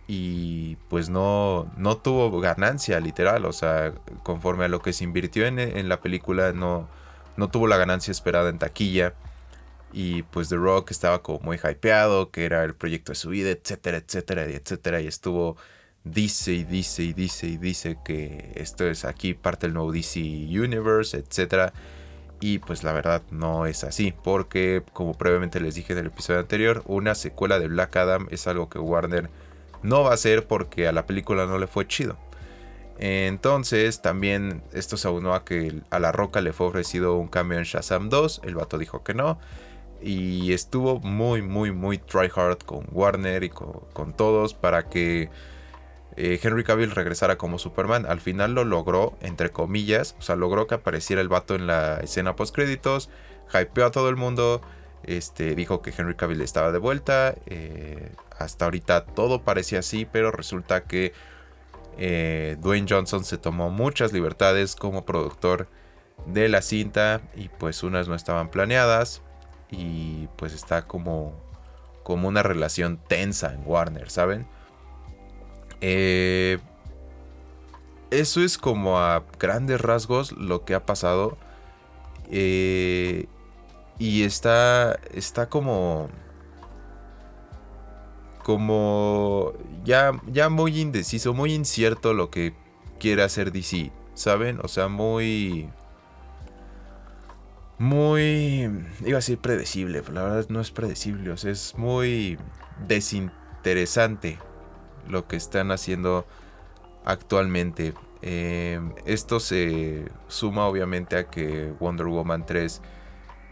Y 0.07 0.75
pues 0.89 1.09
no, 1.09 1.71
no 1.77 1.97
tuvo 1.97 2.39
ganancia, 2.39 2.99
literal. 2.99 3.45
O 3.45 3.53
sea, 3.53 3.93
conforme 4.23 4.65
a 4.65 4.67
lo 4.67 4.81
que 4.81 4.93
se 4.93 5.03
invirtió 5.03 5.47
en, 5.47 5.59
en 5.59 5.89
la 5.89 6.01
película, 6.01 6.53
no, 6.53 6.87
no 7.37 7.49
tuvo 7.49 7.67
la 7.67 7.77
ganancia 7.77 8.11
esperada 8.11 8.49
en 8.49 8.59
taquilla. 8.59 9.15
Y 9.93 10.23
pues 10.23 10.49
The 10.49 10.57
Rock 10.57 10.91
estaba 10.91 11.21
como 11.21 11.39
muy 11.39 11.57
hypeado, 11.57 12.31
que 12.31 12.45
era 12.45 12.63
el 12.63 12.75
proyecto 12.75 13.11
de 13.11 13.15
su 13.15 13.29
vida, 13.29 13.51
etcétera, 13.51 13.97
etcétera, 13.97 14.43
etcétera. 14.45 15.01
Y 15.01 15.07
estuvo, 15.07 15.57
dice 16.03 16.53
y 16.53 16.63
dice 16.63 17.03
y 17.03 17.13
dice 17.13 17.47
y 17.47 17.57
dice 17.57 17.97
que 18.03 18.51
esto 18.55 18.85
es 18.85 19.05
aquí 19.05 19.33
parte 19.33 19.67
del 19.67 19.73
nuevo 19.73 19.91
DC 19.91 20.19
Universe, 20.19 21.17
etcétera. 21.17 21.73
Y 22.41 22.59
pues 22.59 22.83
la 22.83 22.91
verdad 22.91 23.23
no 23.31 23.65
es 23.65 23.83
así, 23.83 24.13
porque 24.23 24.83
como 24.93 25.13
previamente 25.13 25.59
les 25.59 25.75
dije 25.75 25.93
en 25.93 25.99
el 25.99 26.07
episodio 26.07 26.39
anterior, 26.41 26.83
una 26.85 27.15
secuela 27.15 27.59
de 27.59 27.67
Black 27.67 27.95
Adam 27.95 28.27
es 28.29 28.47
algo 28.47 28.69
que 28.69 28.79
Warner 28.79 29.29
no 29.83 30.03
va 30.03 30.11
a 30.11 30.13
hacer 30.15 30.45
porque 30.45 30.87
a 30.87 30.91
la 30.91 31.05
película 31.05 31.45
no 31.45 31.57
le 31.57 31.67
fue 31.67 31.87
chido. 31.87 32.17
Entonces 32.97 34.01
también 34.01 34.63
esto 34.73 34.97
se 34.97 35.07
aunó 35.07 35.33
a 35.33 35.43
que 35.43 35.81
a 35.89 35.99
La 35.99 36.11
Roca 36.11 36.41
le 36.41 36.53
fue 36.53 36.67
ofrecido 36.67 37.15
un 37.15 37.27
cambio 37.27 37.57
en 37.57 37.65
Shazam 37.65 38.09
2, 38.09 38.41
el 38.43 38.55
vato 38.55 38.77
dijo 38.77 39.03
que 39.03 39.13
no. 39.13 39.37
Y 40.05 40.53
estuvo 40.53 40.99
muy, 40.99 41.41
muy, 41.41 41.71
muy 41.71 41.97
tryhard 41.97 42.59
con 42.59 42.85
Warner 42.91 43.43
y 43.43 43.49
con, 43.49 44.13
todos 44.15 44.53
para 44.53 44.87
que 44.87 45.31
eh, 46.15 46.39
Henry 46.43 46.63
Cavill 46.63 46.91
regresara 46.91 47.39
como 47.39 47.57
Superman. 47.57 48.05
Al 48.05 48.21
final 48.21 48.53
lo 48.53 48.65
logró, 48.65 49.17
entre 49.21 49.49
comillas. 49.49 50.15
O 50.19 50.21
sea, 50.21 50.35
logró 50.35 50.67
que 50.67 50.75
apareciera 50.75 51.23
el 51.23 51.27
vato 51.27 51.55
en 51.55 51.65
la 51.65 52.01
escena 52.01 52.35
post 52.35 52.53
créditos. 52.53 53.09
Hypeó 53.51 53.87
a 53.87 53.89
todo 53.89 54.09
el 54.09 54.15
mundo. 54.15 54.61
Este, 55.01 55.55
dijo 55.55 55.81
que 55.81 55.91
Henry 55.97 56.13
Cavill 56.13 56.41
estaba 56.41 56.71
de 56.71 56.77
vuelta. 56.77 57.33
Eh, 57.47 58.11
hasta 58.37 58.65
ahorita 58.65 59.05
todo 59.05 59.41
parecía 59.41 59.79
así, 59.79 60.05
pero 60.05 60.29
resulta 60.29 60.83
que 60.83 61.13
eh, 61.97 62.57
Dwayne 62.59 62.85
Johnson 62.87 63.23
se 63.25 63.39
tomó 63.39 63.71
muchas 63.71 64.13
libertades 64.13 64.75
como 64.75 65.03
productor 65.03 65.67
de 66.27 66.47
la 66.47 66.61
cinta 66.61 67.21
y 67.35 67.49
pues 67.49 67.81
unas 67.81 68.07
no 68.07 68.13
estaban 68.13 68.51
planeadas 68.51 69.23
y 69.77 70.27
pues 70.35 70.53
está 70.53 70.83
como, 70.87 71.33
como 72.03 72.27
una 72.27 72.43
relación 72.43 72.99
tensa 73.07 73.53
en 73.53 73.61
Warner, 73.65 74.09
¿saben? 74.09 74.47
Eh, 75.81 76.59
eso 78.11 78.41
es 78.41 78.57
como 78.57 78.99
a 78.99 79.23
grandes 79.39 79.81
rasgos 79.81 80.31
lo 80.33 80.65
que 80.65 80.75
ha 80.75 80.85
pasado. 80.85 81.37
Eh, 82.31 83.27
y 83.99 84.23
está, 84.23 84.99
está 85.13 85.49
como... 85.49 86.09
Como 88.43 89.53
ya, 89.83 90.11
ya 90.27 90.49
muy 90.49 90.79
indeciso, 90.79 91.33
muy 91.33 91.53
incierto 91.53 92.13
lo 92.13 92.29
que 92.29 92.53
quiere 92.99 93.23
hacer 93.23 93.51
DC, 93.51 93.91
¿saben? 94.13 94.59
O 94.61 94.67
sea, 94.67 94.87
muy 94.87 95.67
muy, 97.77 98.69
iba 99.01 99.17
a 99.17 99.21
decir 99.21 99.37
predecible, 99.37 100.01
pero 100.01 100.13
la 100.13 100.23
verdad 100.23 100.45
no 100.49 100.61
es 100.61 100.71
predecible, 100.71 101.31
o 101.31 101.37
sea, 101.37 101.51
es 101.51 101.75
muy 101.77 102.37
desinteresante 102.87 104.39
lo 105.07 105.27
que 105.27 105.35
están 105.35 105.71
haciendo 105.71 106.25
actualmente. 107.03 107.93
Eh, 108.21 108.79
esto 109.05 109.39
se 109.39 110.05
suma 110.27 110.67
obviamente 110.67 111.17
a 111.17 111.29
que 111.29 111.73
Wonder 111.79 112.07
Woman 112.07 112.45
3 112.45 112.81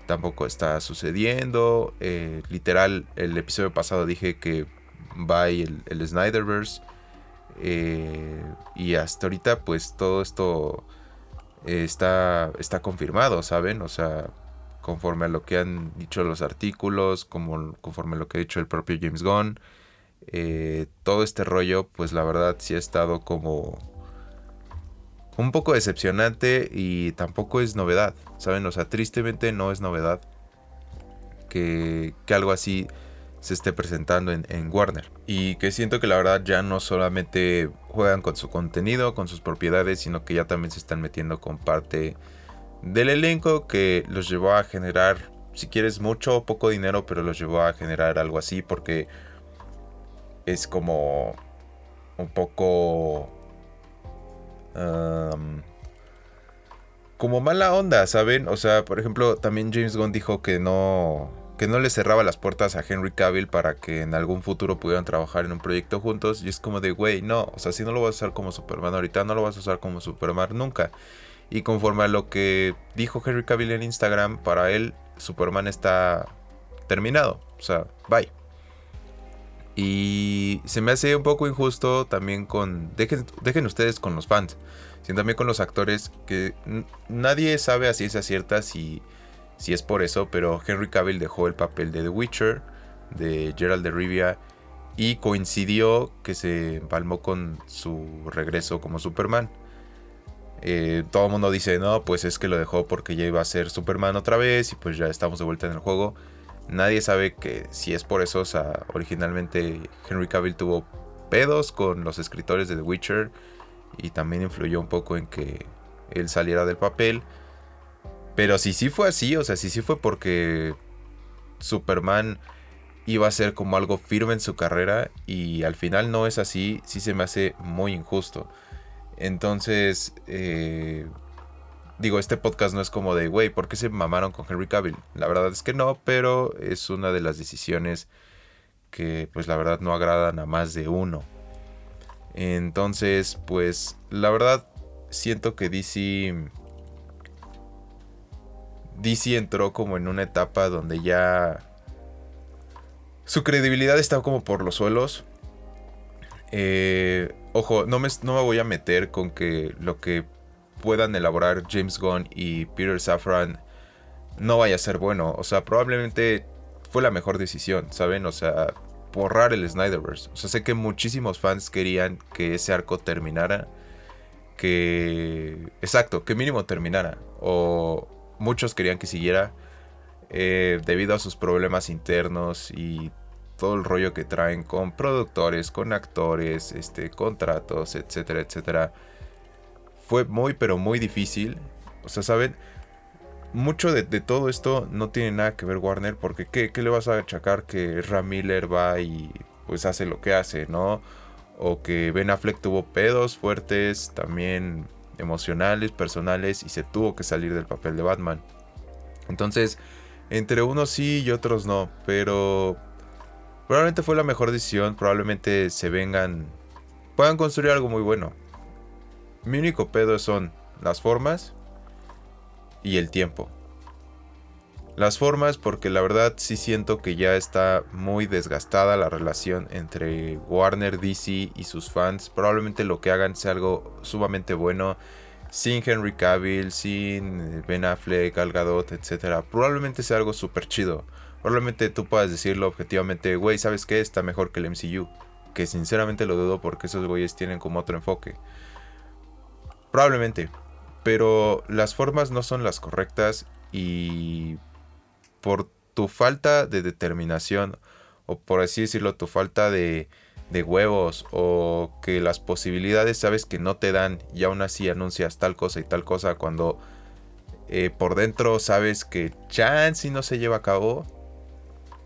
tampoco 0.06 0.46
está 0.46 0.80
sucediendo. 0.82 1.94
Eh, 2.00 2.42
literal, 2.50 3.06
el 3.16 3.38
episodio 3.38 3.74
pasado 3.74 4.06
dije 4.06 4.38
que 4.38 4.66
va 5.30 5.50
el, 5.50 5.84
el 5.86 6.08
Snyderverse. 6.08 6.82
Eh, 7.62 8.42
y 8.76 8.96
hasta 8.96 9.28
ahorita 9.28 9.64
pues 9.64 9.96
todo 9.96 10.24
esto 10.24 10.84
está, 11.66 12.52
está 12.60 12.82
confirmado, 12.82 13.44
¿saben? 13.44 13.82
O 13.82 13.88
sea, 13.88 14.30
conforme 14.82 15.26
a 15.26 15.30
lo 15.30 15.44
que 15.44 15.58
han 15.58 15.92
dicho 15.98 16.24
los 16.24 16.42
artículos, 16.42 17.26
como, 17.26 17.74
conforme 17.82 18.16
a 18.16 18.20
lo 18.20 18.28
que 18.28 18.38
ha 18.38 18.40
dicho 18.40 18.60
el 18.60 18.68
propio 18.68 18.98
James 19.02 19.24
Gunn, 19.24 19.60
eh, 20.28 20.88
todo 21.04 21.24
este 21.24 21.44
rollo, 21.44 21.88
pues 21.88 22.14
la 22.14 22.24
verdad 22.24 22.56
sí 22.60 22.76
ha 22.76 22.78
estado 22.78 23.22
como 23.22 23.78
un 25.38 25.52
poco 25.52 25.74
decepcionante 25.74 26.70
y 26.72 27.14
tampoco 27.14 27.62
es 27.62 27.76
novedad, 27.76 28.14
¿saben? 28.38 28.66
O 28.66 28.72
sea, 28.72 28.90
tristemente 28.90 29.52
no 29.52 29.72
es 29.72 29.82
novedad 29.82 30.22
que, 31.50 32.14
que 32.26 32.34
algo 32.34 32.52
así 32.52 32.88
se 33.44 33.54
esté 33.54 33.74
presentando 33.74 34.32
en, 34.32 34.70
Warner. 34.72 35.12
Y 35.28 35.58
que 35.58 35.72
siento 35.72 36.00
que 36.00 36.08
la 36.08 36.16
verdad 36.16 36.44
ya 36.46 36.64
no 36.64 36.80
solamente 36.80 37.70
juegan 37.90 38.22
con 38.22 38.38
su 38.38 38.50
contenido, 38.50 39.16
con 39.16 39.28
sus 39.28 39.42
propiedades, 39.42 40.00
sino 40.00 40.24
que 40.24 40.34
ya 40.36 40.48
también 40.48 40.72
se 40.72 40.80
están 40.80 41.02
metiendo 41.02 41.42
con 41.42 41.58
parte 41.58 42.16
del 42.82 43.10
elenco 43.10 43.68
que 43.68 44.06
los 44.08 44.30
llevó 44.30 44.54
a 44.54 44.64
generar, 44.64 45.30
si 45.54 45.68
quieres, 45.68 46.00
mucho 46.00 46.38
o 46.38 46.46
poco 46.46 46.70
dinero, 46.70 47.06
pero 47.06 47.22
los 47.22 47.38
llevó 47.38 47.62
a 47.62 47.74
generar 47.74 48.18
algo 48.18 48.38
así 48.38 48.62
porque 48.62 49.10
es 50.46 50.66
como 50.66 51.36
un 52.18 52.30
poco... 52.30 53.30
como 57.18 57.42
mala 57.42 57.74
onda, 57.74 58.08
¿saben? 58.08 58.48
O 58.48 58.56
sea, 58.56 58.86
por 58.86 59.00
ejemplo, 59.02 59.36
también 59.36 59.74
James 59.74 59.98
Gunn 59.98 60.14
dijo 60.14 60.42
que 60.42 60.60
no 60.60 61.43
que 61.64 61.68
no 61.70 61.80
le 61.80 61.90
cerraba 61.90 62.26
las 62.26 62.36
puertas 62.36 62.76
a 62.76 62.84
Henry 62.86 63.12
Cavill 63.12 63.48
para 63.48 63.76
que 63.76 64.02
en 64.02 64.14
algún 64.16 64.44
futuro 64.44 64.82
pudieran 64.82 65.06
trabajar 65.06 65.46
en 65.46 65.54
un 65.54 65.60
proyecto 65.60 66.02
juntos. 66.02 66.44
Y 66.44 66.50
es 66.50 66.60
como 66.60 66.82
de, 66.82 66.92
güey, 66.92 67.22
no, 67.22 67.54
o 67.56 67.58
sea, 67.58 67.72
si 67.72 67.86
no 67.86 67.94
lo 67.94 68.02
vas 68.02 68.16
a 68.16 68.18
usar 68.18 68.34
como 68.34 68.52
Superman 68.52 68.94
ahorita, 68.94 69.24
no 69.24 69.34
lo 69.34 69.44
vas 69.44 69.56
a 69.56 69.62
usar 69.62 69.80
como 69.80 70.02
Superman 70.02 70.50
nunca. 70.58 70.92
Y 71.50 71.62
conforme 71.62 72.04
a 72.04 72.10
lo 72.10 72.28
que 72.28 72.76
dijo 72.96 73.24
Henry 73.26 73.46
Cavill 73.46 73.72
en 73.72 73.82
Instagram, 73.82 74.44
para 74.44 74.72
él 74.72 74.94
Superman 75.16 75.68
está 75.68 76.28
terminado. 76.90 77.40
O 77.58 77.62
sea, 77.62 77.88
bye. 78.10 78.30
Y 79.78 80.60
se 80.66 80.82
me 80.82 80.92
hace 80.92 81.16
un 81.16 81.24
poco 81.24 81.48
injusto 81.48 82.08
también 82.08 82.46
con... 82.46 82.94
Dejen, 82.98 83.26
dejen 83.42 83.66
ustedes 83.66 84.02
con 84.02 84.16
los 84.16 84.28
fans. 84.28 84.58
Sino 85.04 85.16
también 85.16 85.38
con 85.38 85.48
los 85.48 85.62
actores 85.62 86.12
que 86.28 86.56
nadie 87.08 87.58
sabe 87.58 87.88
a 87.88 87.94
ciencia 87.94 88.22
cierta 88.22 88.62
si 88.62 89.02
si 89.64 89.72
es 89.72 89.82
por 89.82 90.04
eso, 90.04 90.28
pero 90.30 90.62
Henry 90.68 90.90
Cavill 90.90 91.20
dejó 91.20 91.48
el 91.48 91.54
papel 91.54 91.94
de 91.94 92.02
The 92.02 92.10
Witcher, 92.10 92.62
de 93.12 93.54
Gerald 93.58 93.82
de 93.82 93.92
Rivia, 93.92 94.38
y 94.98 95.16
coincidió 95.16 96.12
que 96.22 96.36
se 96.36 96.76
empalmó 96.76 97.22
con 97.22 97.58
su 97.66 98.30
regreso 98.30 98.82
como 98.82 99.00
Superman. 99.00 99.50
Eh, 100.62 101.06
todo 101.12 101.28
el 101.28 101.32
mundo 101.32 101.50
dice, 101.50 101.80
no, 101.80 102.04
pues 102.04 102.26
es 102.26 102.40
que 102.40 102.50
lo 102.50 102.58
dejó 102.58 102.88
porque 102.88 103.16
ya 103.16 103.24
iba 103.24 103.40
a 103.40 103.46
ser 103.46 103.70
Superman 103.70 104.18
otra 104.18 104.36
vez 104.36 104.74
y 104.74 104.76
pues 104.76 104.98
ya 104.98 105.08
estamos 105.08 105.40
de 105.40 105.46
vuelta 105.46 105.68
en 105.68 105.72
el 105.72 105.80
juego. 105.80 106.14
Nadie 106.68 107.00
sabe 107.00 107.34
que 107.36 107.66
si 107.70 107.94
es 107.94 108.04
por 108.04 108.22
eso, 108.22 108.42
o 108.42 108.46
sea, 108.46 108.86
originalmente 108.94 109.80
Henry 110.10 110.28
Cavill 110.28 110.56
tuvo 110.56 110.84
pedos 111.30 111.72
con 111.72 112.04
los 112.04 112.20
escritores 112.20 112.68
de 112.68 112.76
The 112.76 112.82
Witcher 112.82 113.32
y 113.98 114.10
también 114.10 114.42
influyó 114.42 114.82
un 114.82 114.90
poco 114.90 115.16
en 115.16 115.26
que 115.26 115.66
él 116.12 116.28
saliera 116.28 116.66
del 116.66 116.76
papel. 116.76 117.24
Pero 118.36 118.58
si 118.58 118.74
sí 118.74 118.90
fue 118.90 119.08
así, 119.08 119.36
o 119.36 119.44
sea, 119.44 119.56
si 119.56 119.70
sí 119.70 119.82
fue 119.82 119.98
porque 119.98 120.76
Superman 121.60 122.40
iba 123.06 123.28
a 123.28 123.32
ser 123.32 123.54
como 123.54 123.78
algo 123.78 123.98
firme 123.98 124.34
en 124.34 124.40
su 124.40 124.56
carrera 124.56 125.12
y 125.26 125.64
al 125.64 125.76
final 125.76 126.12
no 126.12 126.26
es 126.26 126.38
así, 126.38 126.82
sí 126.86 127.00
se 127.00 127.14
me 127.14 127.24
hace 127.24 127.56
muy 127.60 127.94
injusto. 127.94 128.50
Entonces, 129.18 130.14
eh, 130.28 131.06
digo, 132.00 132.20
este 132.20 132.38
podcast 132.38 132.74
no 132.74 132.82
es 132.82 132.90
como 132.90 133.14
de, 133.16 133.28
güey, 133.28 133.50
¿por 133.50 133.68
qué 133.68 133.76
se 133.76 133.90
mamaron 133.90 134.32
con 134.32 134.46
Henry 134.50 134.68
Cavill? 134.68 134.98
La 135.14 135.28
verdad 135.28 135.48
es 135.48 135.64
que 135.64 135.74
no, 135.74 136.00
pero 136.04 136.58
es 136.60 136.90
una 136.90 137.12
de 137.12 137.22
las 137.22 137.38
decisiones 137.38 138.08
que 138.90 139.28
pues 139.32 139.48
la 139.48 139.56
verdad 139.58 139.80
no 139.80 139.94
agradan 139.94 140.40
a 140.40 140.46
más 140.46 140.74
de 140.74 140.88
uno. 140.88 141.24
Entonces, 142.34 143.40
pues 143.46 143.98
la 144.10 144.30
verdad 144.30 144.68
siento 145.10 145.56
que 145.56 145.70
DC 145.70 146.50
DC 149.04 149.36
entró 149.38 149.74
como 149.74 149.98
en 149.98 150.08
una 150.08 150.24
etapa 150.24 150.70
donde 150.70 151.02
ya 151.02 151.60
su 153.26 153.44
credibilidad 153.44 154.00
está 154.00 154.22
como 154.22 154.44
por 154.44 154.64
los 154.64 154.76
suelos. 154.76 155.26
Eh, 156.52 157.34
ojo, 157.52 157.86
no 157.86 158.00
me, 158.00 158.08
no 158.24 158.36
me 158.36 158.42
voy 158.42 158.60
a 158.60 158.64
meter 158.64 159.12
con 159.12 159.30
que 159.30 159.76
lo 159.80 160.00
que 160.00 160.24
puedan 160.82 161.16
elaborar 161.16 161.64
James 161.70 162.00
Gunn 162.00 162.28
y 162.34 162.66
Peter 162.66 163.00
Safran 163.00 163.60
no 164.38 164.58
vaya 164.58 164.76
a 164.76 164.80
ser 164.80 164.98
bueno. 164.98 165.36
O 165.38 165.44
sea, 165.44 165.66
probablemente 165.66 166.46
fue 166.90 167.02
la 167.02 167.12
mejor 167.12 167.38
decisión, 167.38 167.88
¿saben? 167.92 168.26
O 168.26 168.32
sea, 168.32 168.74
borrar 169.12 169.54
el 169.54 169.68
Snyderverse. 169.70 170.30
O 170.32 170.36
sea, 170.36 170.50
sé 170.50 170.64
que 170.64 170.74
muchísimos 170.74 171.40
fans 171.40 171.70
querían 171.70 172.20
que 172.34 172.56
ese 172.56 172.74
arco 172.74 172.98
terminara. 173.00 173.68
Que... 174.58 175.72
Exacto, 175.82 176.24
que 176.24 176.36
mínimo 176.36 176.66
terminara. 176.66 177.18
O, 177.42 178.08
muchos 178.44 178.76
querían 178.76 179.00
que 179.00 179.08
siguiera. 179.08 179.54
eh, 180.36 180.82
debido 180.86 181.14
a 181.14 181.20
sus 181.20 181.36
problemas 181.36 181.90
internos 181.90 182.72
y 182.72 183.12
todo 183.58 183.76
el 183.76 183.84
rollo 183.84 184.14
que 184.14 184.24
traen 184.26 184.64
con 184.64 184.92
productores, 184.92 185.72
con 185.72 185.94
actores, 185.94 186.72
este, 186.72 187.10
contratos, 187.12 187.96
etcétera, 187.96 188.42
etcétera. 188.42 188.94
Fue 190.08 190.26
muy, 190.26 190.54
pero 190.54 190.78
muy 190.78 191.00
difícil. 191.00 191.58
O 192.04 192.10
sea, 192.10 192.24
¿saben? 192.24 192.56
Mucho 193.54 193.94
de, 193.94 194.04
todo 194.22 194.50
esto 194.50 194.88
no 194.92 195.10
tiene 195.12 195.32
nada 195.32 195.56
que 195.56 195.66
ver 195.66 195.78
Warner, 195.78 196.16
porque 196.16 196.48
¿qué, 196.48 196.72
¿qué, 196.72 196.82
le 196.82 196.90
vas 196.90 197.08
a 197.08 197.20
achacar 197.20 197.64
que 197.64 198.02
Ram 198.02 198.28
Miller 198.28 198.72
va 198.72 199.00
y 199.00 199.32
pues 199.68 199.86
hace 199.86 200.06
lo 200.06 200.20
que 200.20 200.34
hace, 200.34 200.66
¿no? 200.68 201.02
O 201.60 201.84
que 201.84 202.12
Ben 202.12 202.32
Affleck 202.32 202.60
tuvo 202.60 202.84
pedos 202.86 203.38
fuertes, 203.38 204.12
también 204.16 204.88
emocionales, 205.18 205.92
personales, 205.92 206.64
y 206.64 206.70
se 206.70 206.84
tuvo 206.84 207.16
que 207.16 207.24
salir 207.24 207.54
del 207.54 207.66
papel 207.66 207.96
de 207.96 208.04
Batman. 208.04 208.42
Entonces, 209.30 209.78
entre 210.30 210.62
unos 210.62 210.90
sí 210.90 211.24
y 211.26 211.32
otros 211.32 211.66
no, 211.66 211.90
pero 212.06 212.78
Probablemente 213.68 214.04
fue 214.04 214.16
la 214.16 214.24
mejor 214.24 214.52
decisión, 214.52 214.96
probablemente 214.96 215.70
se 215.70 215.90
vengan, 215.90 216.46
puedan 217.16 217.38
construir 217.38 217.72
algo 217.72 217.88
muy 217.88 218.02
bueno. 218.02 218.34
Mi 219.46 219.58
único 219.58 219.92
pedo 219.92 220.20
son 220.20 220.52
las 220.82 221.02
formas 221.02 221.54
y 222.84 222.98
el 222.98 223.10
tiempo. 223.10 223.50
Las 224.96 225.18
formas 225.18 225.58
porque 225.58 225.90
la 225.90 226.02
verdad 226.02 226.34
sí 226.38 226.56
siento 226.56 227.00
que 227.00 227.16
ya 227.16 227.36
está 227.36 227.84
muy 227.94 228.28
desgastada 228.28 228.96
la 228.96 229.10
relación 229.10 229.68
entre 229.72 230.38
Warner, 230.38 231.00
DC 231.00 231.52
y 231.56 231.64
sus 231.64 231.90
fans. 231.90 232.30
Probablemente 232.30 232.84
lo 232.84 233.02
que 233.02 233.10
hagan 233.10 233.36
sea 233.36 233.52
algo 233.52 233.98
sumamente 234.04 234.54
bueno. 234.54 234.96
Sin 235.50 235.84
Henry 235.84 236.14
Cavill, 236.14 236.72
sin 236.72 237.64
Ben 237.68 237.86
Affleck, 237.86 238.36
Gal 238.36 238.52
Gadot, 238.52 238.92
etc. 238.92 239.44
Probablemente 239.50 240.04
sea 240.04 240.18
algo 240.18 240.34
súper 240.34 240.68
chido. 240.68 241.06
Probablemente 241.42 241.90
tú 241.90 242.06
puedas 242.06 242.30
decirlo 242.30 242.68
objetivamente, 242.68 243.36
güey, 243.36 243.58
¿sabes 243.58 243.88
qué? 243.88 244.00
Está 244.00 244.22
mejor 244.22 244.52
que 244.52 244.60
el 244.60 244.70
MCU. 244.70 245.10
Que 245.56 245.66
sinceramente 245.66 246.28
lo 246.28 246.36
dudo 246.36 246.62
porque 246.62 246.86
esos 246.86 247.08
güeyes 247.08 247.36
tienen 247.36 247.58
como 247.58 247.80
otro 247.80 247.98
enfoque. 247.98 248.36
Probablemente. 249.92 250.50
Pero 251.04 251.64
las 251.68 251.96
formas 251.96 252.30
no 252.30 252.44
son 252.44 252.64
las 252.64 252.80
correctas 252.80 253.48
y 253.72 254.58
por 255.44 255.70
tu 255.94 256.08
falta 256.08 256.66
de 256.66 256.82
determinación 256.82 257.78
o 258.26 258.40
por 258.40 258.62
así 258.62 258.80
decirlo, 258.80 259.16
tu 259.16 259.28
falta 259.28 259.70
de, 259.70 260.08
huevos 260.66 261.26
o 261.32 261.92
que 262.02 262.22
las 262.22 262.40
posibilidades 262.40 263.18
sabes 263.18 263.46
que 263.46 263.60
no 263.60 263.76
te 263.76 263.92
dan 263.92 264.20
y 264.34 264.46
aún 264.46 264.62
así 264.62 264.88
anuncias 264.88 265.38
tal 265.40 265.56
cosa 265.56 265.80
y 265.80 265.84
tal 265.84 266.06
cosa 266.06 266.36
cuando 266.36 266.80
eh, 267.70 267.90
por 267.90 268.14
dentro 268.14 268.60
sabes 268.60 269.04
que 269.04 269.34
chance 269.50 270.10
no 270.12 270.22
se 270.22 270.38
lleva 270.38 270.58
a 270.58 270.62
cabo, 270.62 271.08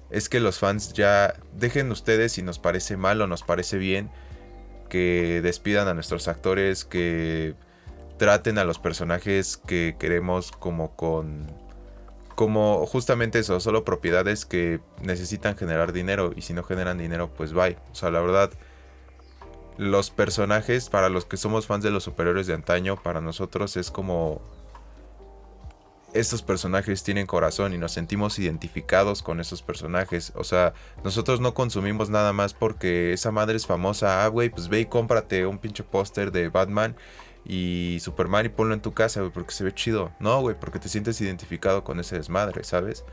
es 0.09 0.29
que 0.29 0.39
los 0.39 0.59
fans 0.59 0.93
ya 0.93 1.35
dejen 1.53 1.91
ustedes 1.91 2.31
si 2.31 2.41
nos 2.41 2.57
parece 2.57 2.97
mal 2.97 3.21
o 3.21 3.27
nos 3.27 3.43
parece 3.43 3.77
bien 3.77 4.09
que 4.89 5.41
despidan 5.43 5.89
a 5.89 5.93
nuestros 5.93 6.27
actores, 6.27 6.85
que 6.85 7.53
traten 8.17 8.57
a 8.57 8.63
los 8.63 8.79
personajes 8.79 9.57
que 9.57 9.95
queremos 9.99 10.53
como 10.53 10.95
con 10.95 11.66
como 12.37 12.85
justamente 12.85 13.39
eso, 13.39 13.59
solo 13.59 13.83
propiedades 13.83 14.45
que 14.45 14.79
necesitan 15.01 15.57
generar 15.57 15.91
dinero 15.91 16.33
y 16.35 16.43
si 16.43 16.53
no 16.53 16.61
generan 16.61 16.99
dinero, 16.99 17.31
pues 17.35 17.51
bye. 17.51 17.79
O 17.91 17.95
sea, 17.95 18.11
la 18.11 18.21
verdad 18.21 18.51
los 19.77 20.11
personajes 20.11 20.89
para 20.89 21.09
los 21.09 21.25
que 21.25 21.35
somos 21.35 21.65
fans 21.65 21.83
de 21.83 21.89
los 21.89 22.03
superiores 22.03 22.45
de 22.45 22.53
antaño, 22.53 23.01
para 23.01 23.21
nosotros 23.21 23.75
es 23.75 23.89
como 23.89 24.39
estos 26.13 26.43
personajes 26.43 27.01
tienen 27.01 27.25
corazón 27.25 27.73
y 27.73 27.79
nos 27.79 27.93
sentimos 27.93 28.37
identificados 28.37 29.23
con 29.23 29.39
esos 29.39 29.63
personajes. 29.63 30.31
O 30.35 30.43
sea, 30.43 30.75
nosotros 31.03 31.41
no 31.41 31.55
consumimos 31.55 32.11
nada 32.11 32.33
más 32.33 32.53
porque 32.53 33.13
esa 33.13 33.31
madre 33.31 33.57
es 33.57 33.65
famosa. 33.65 34.23
Ah, 34.23 34.27
güey, 34.27 34.49
pues 34.49 34.69
ve 34.69 34.81
y 34.81 34.85
cómprate 34.85 35.47
un 35.47 35.57
pinche 35.57 35.83
póster 35.83 36.31
de 36.31 36.49
Batman 36.49 36.95
y 37.47 37.99
Superman 38.01 38.45
y 38.45 38.49
ponlo 38.49 38.73
en 38.73 38.81
tu 38.81 38.93
casa, 38.93 39.21
güey, 39.21 39.31
porque 39.31 39.53
se 39.53 39.63
ve 39.63 39.73
chido. 39.73 40.11
No, 40.19 40.41
güey, 40.41 40.55
porque 40.59 40.79
te 40.79 40.89
sientes 40.89 41.21
identificado 41.21 41.83
con 41.85 41.99
ese 41.99 42.17
desmadre, 42.17 42.65
¿sabes? 42.65 43.05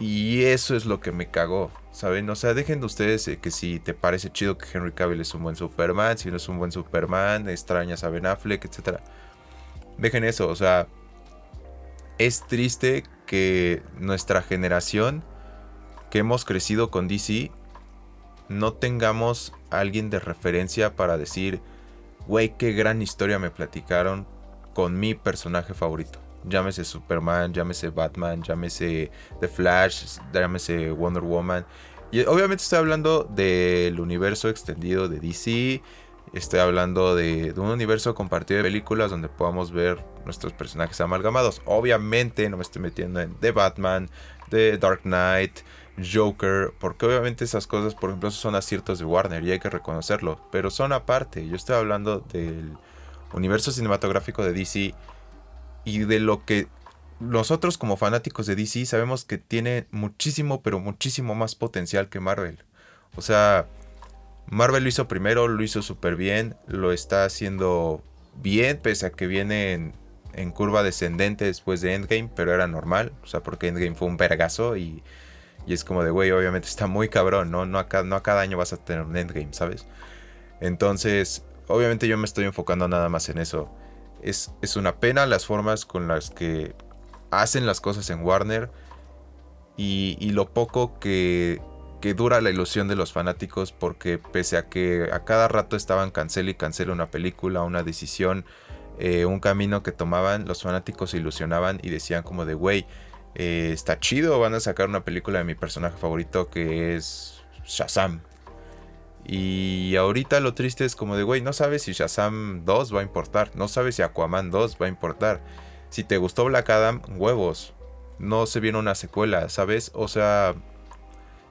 Y 0.00 0.42
eso 0.42 0.74
es 0.74 0.84
lo 0.84 0.98
que 0.98 1.12
me 1.12 1.30
cagó, 1.30 1.70
¿saben? 1.92 2.28
O 2.28 2.34
sea, 2.34 2.54
dejen 2.54 2.80
de 2.80 2.86
ustedes 2.86 3.30
que 3.40 3.50
si 3.52 3.78
te 3.78 3.94
parece 3.94 4.32
chido 4.32 4.58
que 4.58 4.66
Henry 4.72 4.90
Cavill 4.90 5.20
es 5.20 5.32
un 5.32 5.44
buen 5.44 5.54
Superman, 5.54 6.18
si 6.18 6.30
no 6.32 6.38
es 6.38 6.48
un 6.48 6.58
buen 6.58 6.72
Superman, 6.72 7.48
extrañas 7.48 8.02
a 8.02 8.08
Ben 8.08 8.26
Affleck, 8.26 8.64
etc. 8.64 8.98
Dejen 9.96 10.24
eso, 10.24 10.48
o 10.48 10.56
sea, 10.56 10.88
es 12.18 12.44
triste 12.48 13.04
que 13.26 13.82
nuestra 14.00 14.42
generación 14.42 15.22
que 16.10 16.18
hemos 16.18 16.44
crecido 16.44 16.90
con 16.90 17.06
DC 17.06 17.52
no 18.48 18.72
tengamos 18.72 19.52
alguien 19.70 20.10
de 20.10 20.18
referencia 20.18 20.96
para 20.96 21.16
decir, 21.16 21.60
güey, 22.26 22.56
qué 22.56 22.72
gran 22.72 23.02
historia 23.02 23.38
me 23.38 23.50
platicaron 23.50 24.26
con 24.74 24.98
mi 24.98 25.14
personaje 25.14 25.74
favorito. 25.74 26.18
Llámese 26.44 26.84
Superman, 26.84 27.54
llámese 27.54 27.88
Batman, 27.88 28.42
llámese 28.42 29.10
The 29.40 29.48
Flash, 29.48 30.18
llámese 30.32 30.90
Wonder 30.90 31.22
Woman. 31.22 31.64
Y 32.10 32.20
obviamente 32.22 32.62
estoy 32.62 32.78
hablando 32.78 33.24
del 33.24 33.98
universo 33.98 34.48
extendido 34.48 35.08
de 35.08 35.20
DC. 35.20 35.82
Estoy 36.32 36.60
hablando 36.60 37.14
de, 37.14 37.52
de 37.52 37.60
un 37.60 37.68
universo 37.68 38.14
compartido 38.14 38.58
de 38.58 38.64
películas 38.64 39.10
donde 39.10 39.28
podamos 39.28 39.72
ver 39.72 40.04
nuestros 40.24 40.52
personajes 40.52 41.00
amalgamados. 41.00 41.62
Obviamente 41.64 42.48
no 42.50 42.56
me 42.56 42.62
estoy 42.62 42.82
metiendo 42.82 43.20
en 43.20 43.34
The 43.36 43.52
Batman, 43.52 44.10
The 44.50 44.76
Dark 44.78 45.02
Knight, 45.02 45.60
Joker, 46.02 46.72
porque 46.78 47.06
obviamente 47.06 47.44
esas 47.44 47.66
cosas, 47.66 47.94
por 47.94 48.10
ejemplo, 48.10 48.30
son 48.30 48.54
aciertos 48.54 48.98
de 48.98 49.04
Warner 49.04 49.44
y 49.44 49.52
hay 49.52 49.60
que 49.60 49.70
reconocerlo, 49.70 50.40
pero 50.50 50.70
son 50.70 50.92
aparte. 50.92 51.46
Yo 51.46 51.56
estoy 51.56 51.76
hablando 51.76 52.20
del 52.20 52.76
universo 53.32 53.72
cinematográfico 53.72 54.44
de 54.44 54.52
DC 54.52 54.94
y 55.84 55.98
de 56.00 56.20
lo 56.20 56.44
que 56.44 56.68
nosotros 57.20 57.78
como 57.78 57.96
fanáticos 57.96 58.46
de 58.46 58.56
DC 58.56 58.86
sabemos 58.86 59.24
que 59.24 59.38
tiene 59.38 59.86
muchísimo, 59.90 60.62
pero 60.62 60.80
muchísimo 60.80 61.34
más 61.34 61.54
potencial 61.54 62.08
que 62.08 62.20
Marvel. 62.20 62.58
O 63.16 63.22
sea, 63.22 63.66
Marvel 64.46 64.82
lo 64.82 64.88
hizo 64.88 65.08
primero, 65.08 65.48
lo 65.48 65.62
hizo 65.62 65.82
súper 65.82 66.16
bien, 66.16 66.56
lo 66.66 66.92
está 66.92 67.24
haciendo 67.24 68.02
bien, 68.42 68.78
pese 68.78 69.06
a 69.06 69.10
que 69.10 69.26
viene 69.26 69.72
en 69.72 70.04
en 70.36 70.50
curva 70.50 70.82
descendente 70.82 71.44
después 71.44 71.80
de 71.80 71.94
Endgame, 71.94 72.30
pero 72.34 72.52
era 72.52 72.66
normal, 72.66 73.12
o 73.22 73.26
sea, 73.26 73.42
porque 73.42 73.68
Endgame 73.68 73.94
fue 73.94 74.08
un 74.08 74.16
vergazo 74.16 74.76
y, 74.76 75.02
y 75.66 75.74
es 75.74 75.84
como 75.84 76.04
de, 76.04 76.10
güey, 76.10 76.30
obviamente 76.30 76.68
está 76.68 76.86
muy 76.86 77.08
cabrón, 77.08 77.50
¿no? 77.50 77.66
No 77.66 77.78
a, 77.78 77.88
cada, 77.88 78.04
no 78.04 78.16
a 78.16 78.22
cada 78.22 78.40
año 78.40 78.56
vas 78.56 78.72
a 78.72 78.76
tener 78.76 79.02
un 79.02 79.16
Endgame, 79.16 79.52
¿sabes? 79.52 79.86
Entonces, 80.60 81.44
obviamente 81.68 82.08
yo 82.08 82.18
me 82.18 82.24
estoy 82.24 82.44
enfocando 82.44 82.88
nada 82.88 83.08
más 83.08 83.28
en 83.28 83.38
eso. 83.38 83.70
Es, 84.22 84.52
es 84.62 84.76
una 84.76 84.96
pena 85.00 85.26
las 85.26 85.46
formas 85.46 85.84
con 85.84 86.08
las 86.08 86.30
que 86.30 86.74
hacen 87.30 87.66
las 87.66 87.80
cosas 87.80 88.08
en 88.10 88.22
Warner 88.22 88.70
y, 89.76 90.16
y 90.20 90.30
lo 90.30 90.52
poco 90.52 90.98
que, 90.98 91.60
que 92.00 92.12
dura 92.14 92.42
la 92.42 92.50
ilusión 92.50 92.86
de 92.86 92.96
los 92.96 93.12
fanáticos 93.12 93.72
porque 93.72 94.18
pese 94.18 94.58
a 94.58 94.68
que 94.68 95.08
a 95.10 95.24
cada 95.24 95.48
rato 95.48 95.74
estaban 95.74 96.10
cancel 96.10 96.50
y 96.50 96.54
cancel 96.54 96.90
una 96.90 97.10
película, 97.10 97.62
una 97.62 97.82
decisión, 97.82 98.44
eh, 98.98 99.24
un 99.24 99.40
camino 99.40 99.82
que 99.82 99.90
tomaban, 99.90 100.46
los 100.46 100.62
fanáticos 100.62 101.12
se 101.12 101.16
ilusionaban 101.16 101.80
y 101.82 101.88
decían 101.88 102.22
como 102.22 102.44
de, 102.44 102.52
güey, 102.52 102.86
eh, 103.34 103.70
está 103.72 103.98
chido, 103.98 104.38
van 104.38 104.54
a 104.54 104.60
sacar 104.60 104.88
una 104.88 105.04
película 105.04 105.38
de 105.38 105.44
mi 105.44 105.54
personaje 105.54 105.96
favorito 105.98 106.50
que 106.50 106.96
es 106.96 107.42
Shazam. 107.64 108.20
Y 109.26 109.96
ahorita 109.96 110.40
lo 110.40 110.54
triste 110.54 110.84
es 110.84 110.96
como 110.96 111.16
de, 111.16 111.22
güey, 111.22 111.40
no 111.40 111.52
sabes 111.52 111.82
si 111.82 111.92
Shazam 111.92 112.64
2 112.64 112.94
va 112.94 113.00
a 113.00 113.02
importar, 113.02 113.50
no 113.54 113.68
sabes 113.68 113.96
si 113.96 114.02
Aquaman 114.02 114.50
2 114.50 114.76
va 114.80 114.86
a 114.86 114.90
importar. 114.90 115.40
Si 115.88 116.04
te 116.04 116.18
gustó 116.18 116.44
Black 116.44 116.68
Adam, 116.70 117.00
huevos. 117.16 117.72
No 118.18 118.46
se 118.46 118.60
viene 118.60 118.78
una 118.78 118.94
secuela, 118.94 119.48
¿sabes? 119.48 119.90
O 119.94 120.08
sea, 120.08 120.54